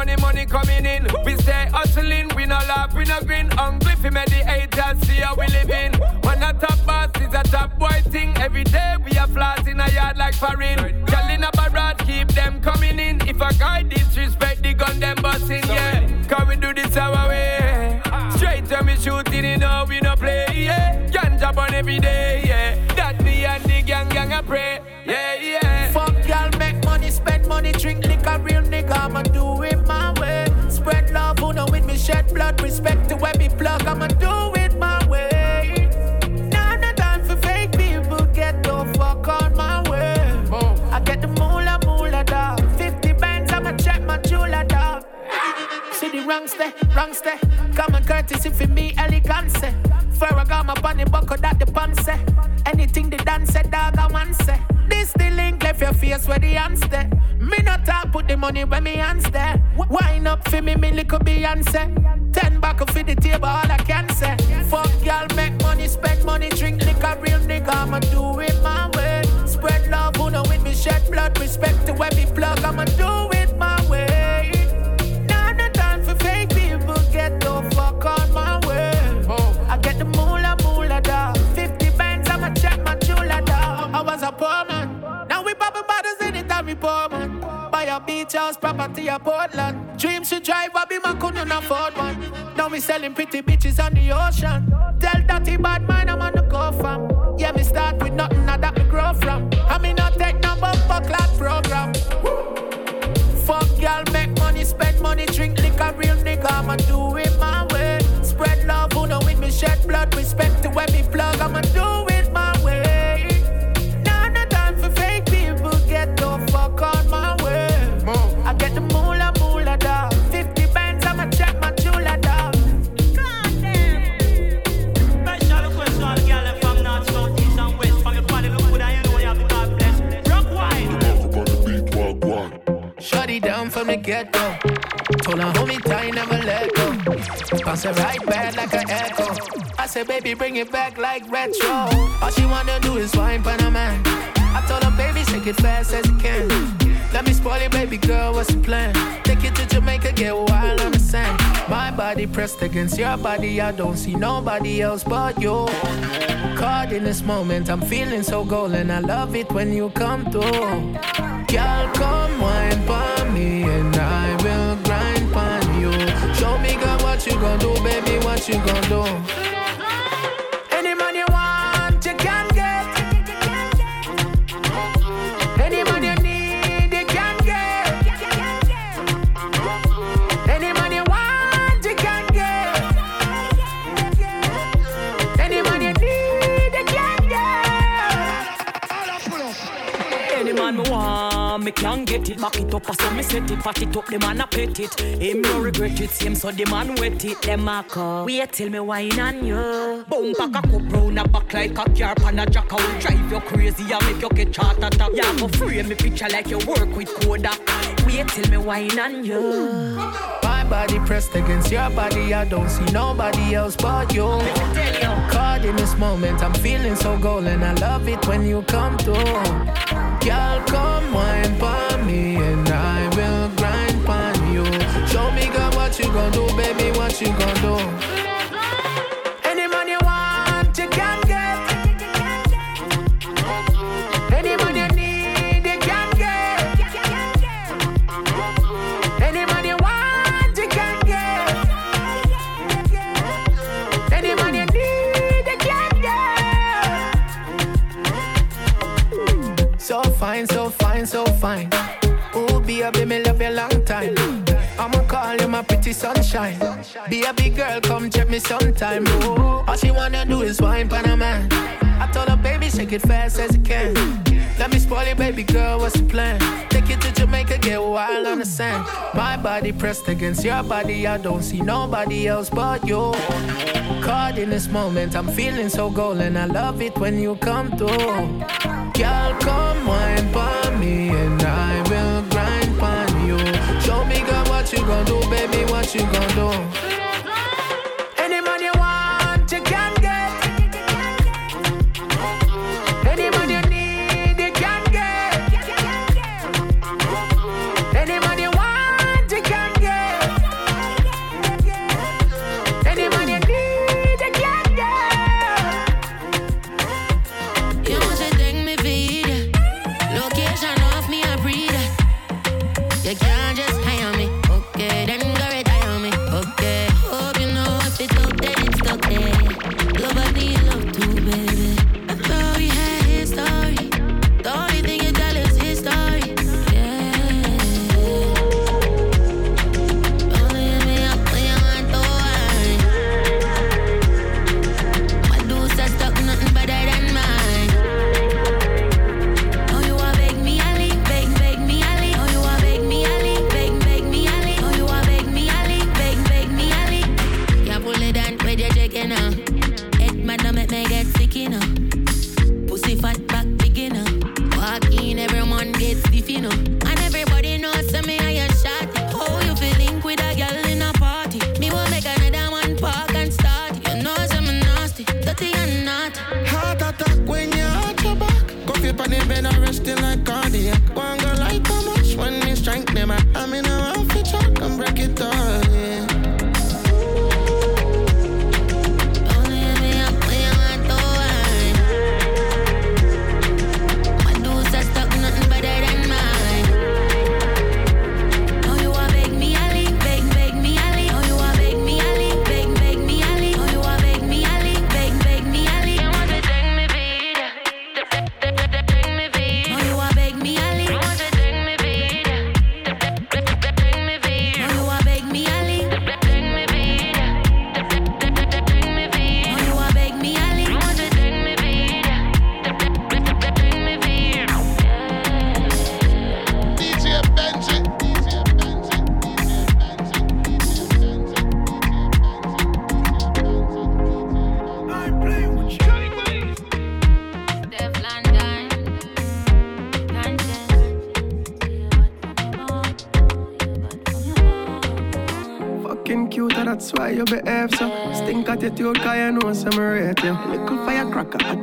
[0.00, 1.06] money, money coming in.
[1.26, 3.50] We stay hustling, we no laugh, we no grin.
[3.50, 5.92] Hungry for me, the haters see how we living.
[6.22, 9.78] When a top boss is a top boy thing, every day we are flaws in
[9.78, 11.04] a yard like foreign.
[11.04, 13.20] Girl in a barrage, keep them coming in.
[13.28, 16.08] If a guy disrespect the gun, them busting, yeah.
[16.28, 18.00] Cause we do this our way.
[18.36, 21.06] Straight to me shooting, you know we no play, yeah.
[21.10, 22.94] Ganja burn every day, yeah.
[22.94, 24.79] That me and the gang, gang I pray,
[32.10, 34.09] shed blood, respect to every plug, I'ma do
[61.72, 62.19] little
[140.50, 141.86] bring it back like retro.
[142.20, 144.02] All she wanna do is wine pan a man.
[144.36, 146.48] I told her, baby, shake it fast as you can.
[147.12, 148.92] Let me spoil it, baby girl, what's the plan?
[149.22, 151.38] Take you to Jamaica, get wild on the sand.
[151.68, 155.68] My body pressed against your body, I don't see nobody else but you.
[156.56, 158.90] Caught in this moment, I'm feeling so golden.
[158.90, 160.98] I love it when you come through.
[161.46, 165.00] Girl, come wine for me, and I will grind
[165.36, 165.92] on you.
[166.34, 169.29] Show me, girl, what you gonna do, baby, what you gonna do.
[192.88, 193.62] Up, so me set it.
[193.62, 195.00] Fat it up, the man a pet it.
[195.00, 197.42] Him no regret it, same so the man wet it.
[197.42, 198.24] Them a call.
[198.26, 200.04] Wait till me wine on you.
[200.08, 203.00] Boom back a cup round a back like a car pan a jack out.
[203.00, 205.10] Drive you crazy and make you get chart attack.
[205.12, 207.60] Yeah, go frame me picture like you work with Kodak.
[208.06, 209.94] Wait till me wine on you.
[210.42, 214.22] My body pressed against your body, I don't see nobody else but you.
[215.30, 217.62] Caught in this moment, I'm feeling so golden.
[217.62, 219.14] I love it when you come through.
[219.14, 221.58] Girl, come wine
[255.60, 256.58] my pretty sunshine.
[257.10, 259.06] Be a big girl, come check me sometime.
[259.06, 261.48] Ooh, all she wanna do is wine pan a man.
[262.00, 263.92] I told her, baby, shake it fast as you can.
[264.58, 266.40] Let me spoil it, baby girl, what's the plan?
[266.70, 268.86] Take you to Jamaica, get wild on the sand.
[269.14, 273.12] My body pressed against your body, I don't see nobody else but you.
[274.02, 276.38] Caught in this moment, I'm feeling so golden.
[276.38, 277.88] I love it when you come through.
[279.00, 283.38] Girl, come wine for me, and I will grind on you.
[283.80, 286.89] Show me, girl, what you gonna do, baby, what you gonna do.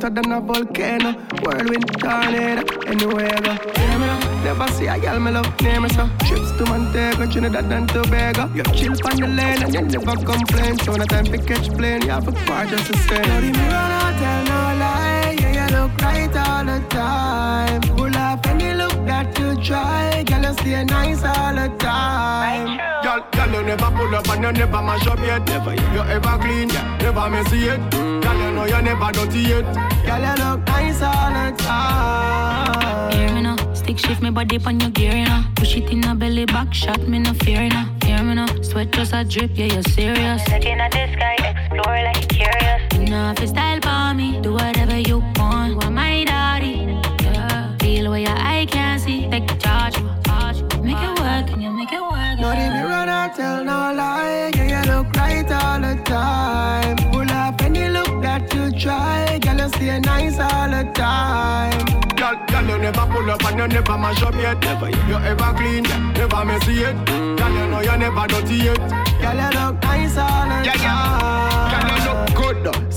[0.08, 1.12] Hotter than a volcano.
[1.42, 3.52] Whirlwind tornado, anywhere go.
[3.52, 6.08] Me now, never see a girl me love, name me so.
[6.26, 8.48] Trips to Montego, Trinidad and Tobago.
[8.54, 10.78] You chill on the lane and you never complain.
[10.78, 13.22] So no time to catch plane, you have a car just to stay.
[13.22, 17.80] Now the mirror, not tell no lie, yeah, you look right all the time.
[17.96, 22.87] Pull off any look that you try, girl, you stay nice all the time.
[23.18, 25.44] Girl, girl, you never pull up and you never mash up yet.
[25.46, 27.80] Never you ever clean, yeah, never messy yet.
[27.90, 28.22] Mm.
[28.22, 29.64] Girl, you know you never dirty yet.
[30.06, 33.12] Girl, you look nice all the time.
[33.12, 35.42] Hear me now, stick shift me body on your gear, you know.
[35.56, 37.86] Push it in a belly back shot, me no fear, you know.
[38.04, 40.48] Hear me now, sweat just a drip, yeah, you're serious.
[40.48, 42.92] Looking at the sky, explore like you're curious.
[42.94, 45.82] You know if it's style for me, do whatever you want.
[45.82, 45.90] You
[53.28, 54.50] not tell no lie.
[54.54, 56.96] Yeah, you look right all the time.
[57.12, 59.38] Pull up any look that you try.
[59.38, 61.86] Girl, you stay nice all the time.
[62.16, 64.60] Girl, girl, you never pull up and you never mash up yet.
[64.60, 65.82] Never you ever clean,
[66.14, 67.06] never messy yet.
[67.06, 68.78] Girl, you know you never dirty yet.
[69.20, 71.70] Girl, you look nice all the Yeah, yeah.
[71.72, 72.87] Girl, you look good,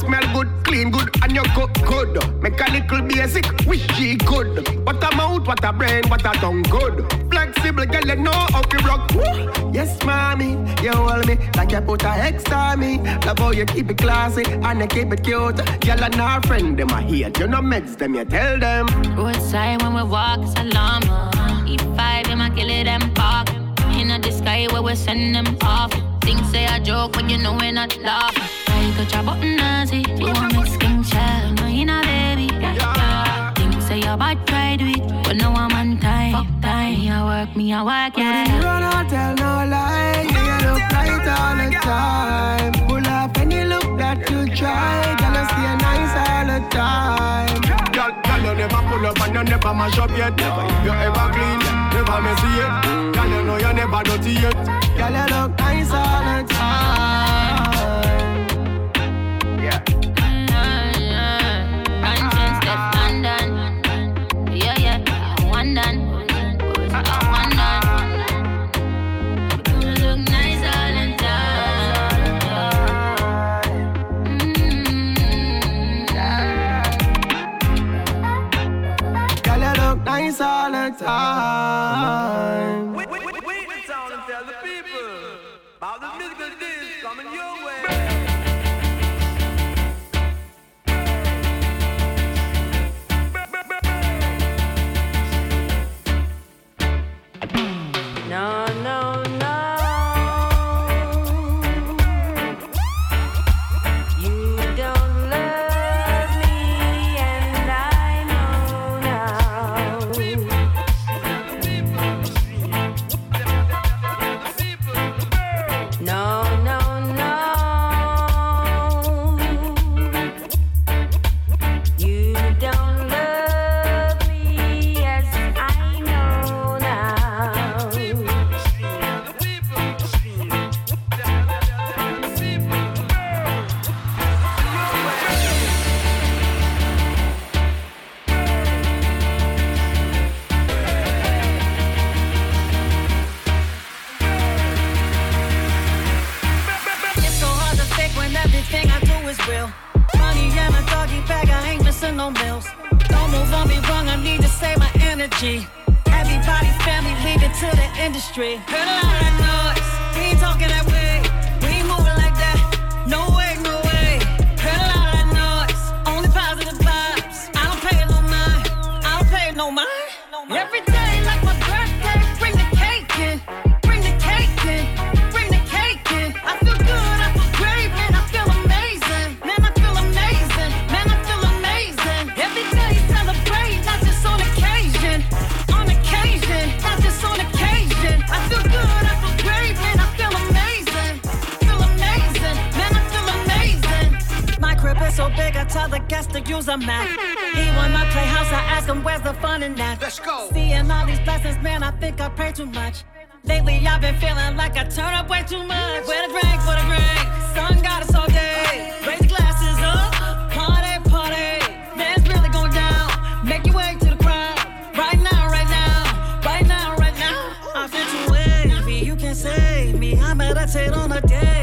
[0.89, 2.41] good, and you cook good.
[2.41, 4.67] Make a little basic, wish she good.
[4.85, 7.05] What a mouth, what a brain, what a tongue good.
[7.29, 9.11] Flexible, girl, you know how to rock.
[9.13, 9.71] Woo.
[9.73, 10.51] Yes, mommy,
[10.81, 12.97] you hold me like you put a X on me.
[13.25, 15.57] Love how you keep it classy and you keep it cute.
[15.81, 17.37] Girl and her friend, them a hate.
[17.39, 18.87] You know meds them, you tell them.
[19.15, 21.03] Roadside when we walk, it's alarm.
[21.67, 23.49] E5, them I kill it and park.
[23.93, 26.10] In the sky where we send them off.
[26.31, 28.43] Things say a joke, but you know we're not laughing.
[28.67, 30.05] I touch a button, Nazi.
[30.17, 32.47] You want me skin child, no, you not baby.
[32.53, 33.53] Yeah.
[33.53, 36.31] Things say your bad try do it, but no I'm on time.
[36.31, 38.47] Fuck time, me I work, me I work, yeah.
[38.47, 40.21] mirror not tell no lie.
[40.35, 42.73] You look right all the time.
[42.87, 45.11] Pull up you look that you try.
[45.11, 47.50] You stay nice all the time.
[48.51, 50.35] You never pull up and you never mash up yet.
[50.35, 51.59] Never you ever clean,
[51.93, 53.13] never messy yet.
[53.13, 54.53] Girl, you know you never dirty yet.
[54.97, 57.30] Girl, you look nice all the time.
[80.23, 82.93] Nice all the time.
[82.93, 83.61] Wait, wait, wait, wait.
[217.83, 220.15] I feel too wavy, you can save me.
[220.21, 221.60] I meditate on a daily.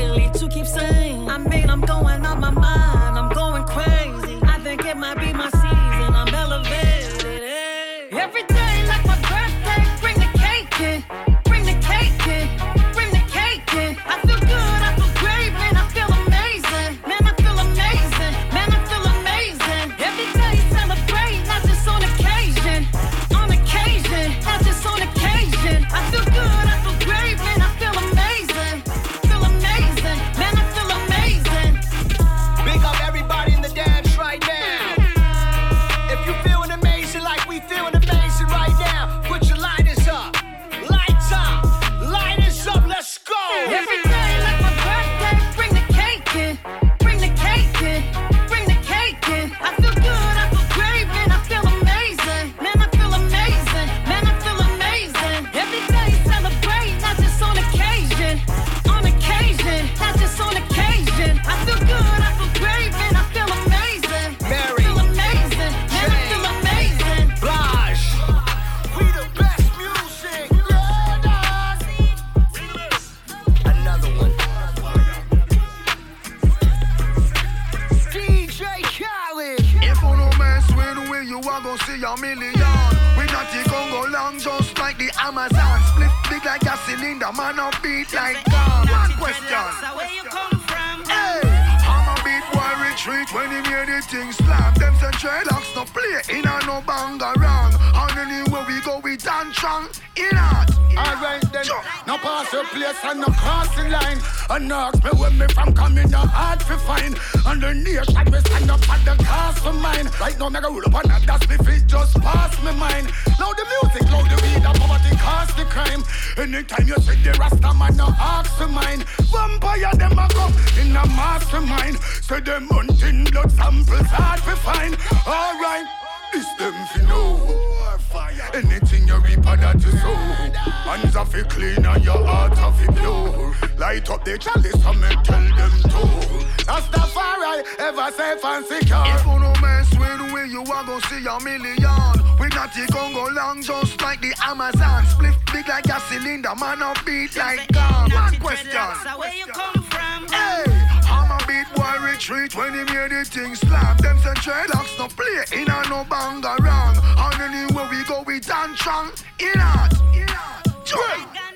[138.39, 141.41] Ever safe and secure If you no mess with we, you are gonna see a
[141.43, 142.39] million.
[142.39, 145.07] We not the Congo long, just like the Amazon.
[145.07, 148.13] Split big like a cylinder, man, up beat like God.
[148.13, 148.71] One question.
[149.17, 150.27] Where you come from?
[150.29, 150.65] Hey,
[151.05, 153.97] I'm a beat boy retreat when he hear the thing slam.
[153.99, 156.97] Them say dreadlocks no play in a no banga wrong.
[157.19, 159.11] And anywhere we go, we dance strong.
[159.41, 160.69] In art, in art.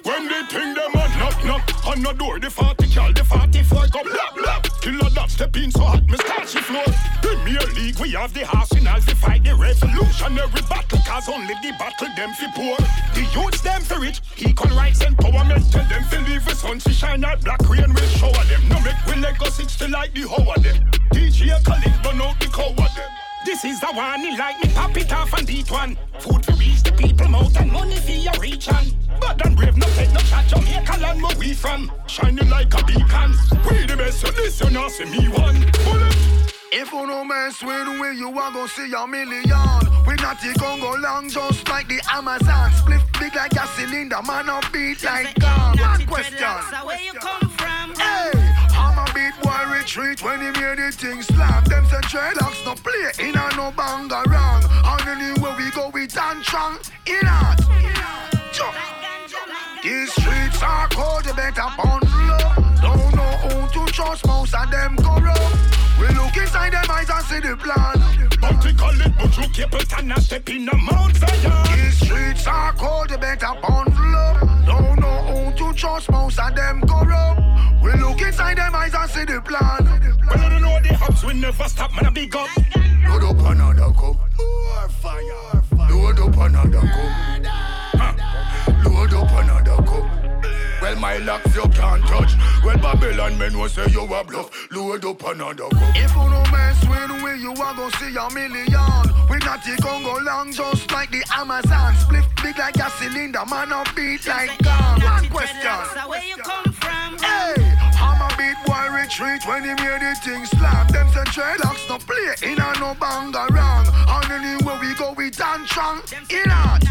[0.04, 3.86] When they think them a knock knock on the door, the 40 cal, the 44
[3.88, 4.71] go blah blah.
[4.82, 6.82] Killer that step in so hot, me she floor.
[7.22, 12.08] Premier League, we have the arsenal to fight the revolutionary battle, cause only the battle
[12.16, 12.76] them fi poor.
[13.14, 16.90] The youths them fi rich, equal rights empowerment, tell them fi leave the sun to
[16.92, 18.68] shine out, black rain will shower them.
[18.68, 20.74] No make we Lego 60 like the hoe of them.
[21.14, 23.21] DJ Khalid burn out the cow of them.
[23.44, 25.98] This is the one, he like me pop it off and eat one.
[26.20, 28.86] Food to reach the people mouth and money for your reach on.
[29.20, 31.90] But and brave, no take no chat, Jamaica land where we from.
[32.06, 33.34] Shining like a beacon.
[33.68, 35.60] We the best, so this you not see me one.
[35.84, 36.16] Bullet.
[36.74, 39.44] If you no mess with we, you are gonna see a million.
[40.06, 42.72] We not the Congo long, just like the Amazon.
[42.72, 45.78] Split big like a cylinder, man, up beat like God.
[45.78, 46.48] One question.
[46.84, 47.94] Where you come from?
[47.96, 48.31] Hey,
[49.36, 51.64] Beat boy retreat when he hear the thing slam.
[51.64, 54.62] Them say dreadlocks no play in a no banga wrong.
[54.84, 56.78] And anywhere we go, we dance strong.
[57.06, 57.20] In.
[58.52, 58.74] Jump.
[59.82, 62.71] These streets are cold, you better bundle up.
[63.72, 65.78] Don't know who to trust, most of them corrupt.
[65.98, 67.98] We look inside them eyes and see the plan.
[68.40, 71.76] Bounty call it, but you keep it and a step in the Mount Zion.
[71.76, 74.40] These streets are cold, you better bundle up.
[74.66, 77.40] Don't know who to trust, most of them corrupt.
[77.82, 79.84] We look inside them eyes and see the plan.
[80.26, 82.48] Well, I don't know the hubs, we never stop, man, I big up.
[83.08, 84.16] Load up another cup.
[84.38, 85.62] More fire.
[85.90, 87.71] Load up another cup.
[90.82, 92.34] Well, my locks you can't touch.
[92.64, 94.50] Well, Babylon men will say you a bluff.
[94.72, 95.94] Load up another cup.
[95.94, 98.66] If you no mess with we, you are gonna see a million.
[99.30, 101.94] We not the Congo long, just like the Amazon.
[101.94, 105.04] Split big like a cylinder, man, up beat like God.
[105.04, 105.70] One question.
[106.10, 107.16] Where you come from?
[107.18, 107.54] Hey,
[108.02, 110.88] I'm a beat boy retreat when he hear the thing slam.
[110.88, 113.86] Them say dreadlocks no play in a no banga wrong.
[113.86, 116.02] And anywhere we go, we dance strong.
[116.28, 116.81] In art.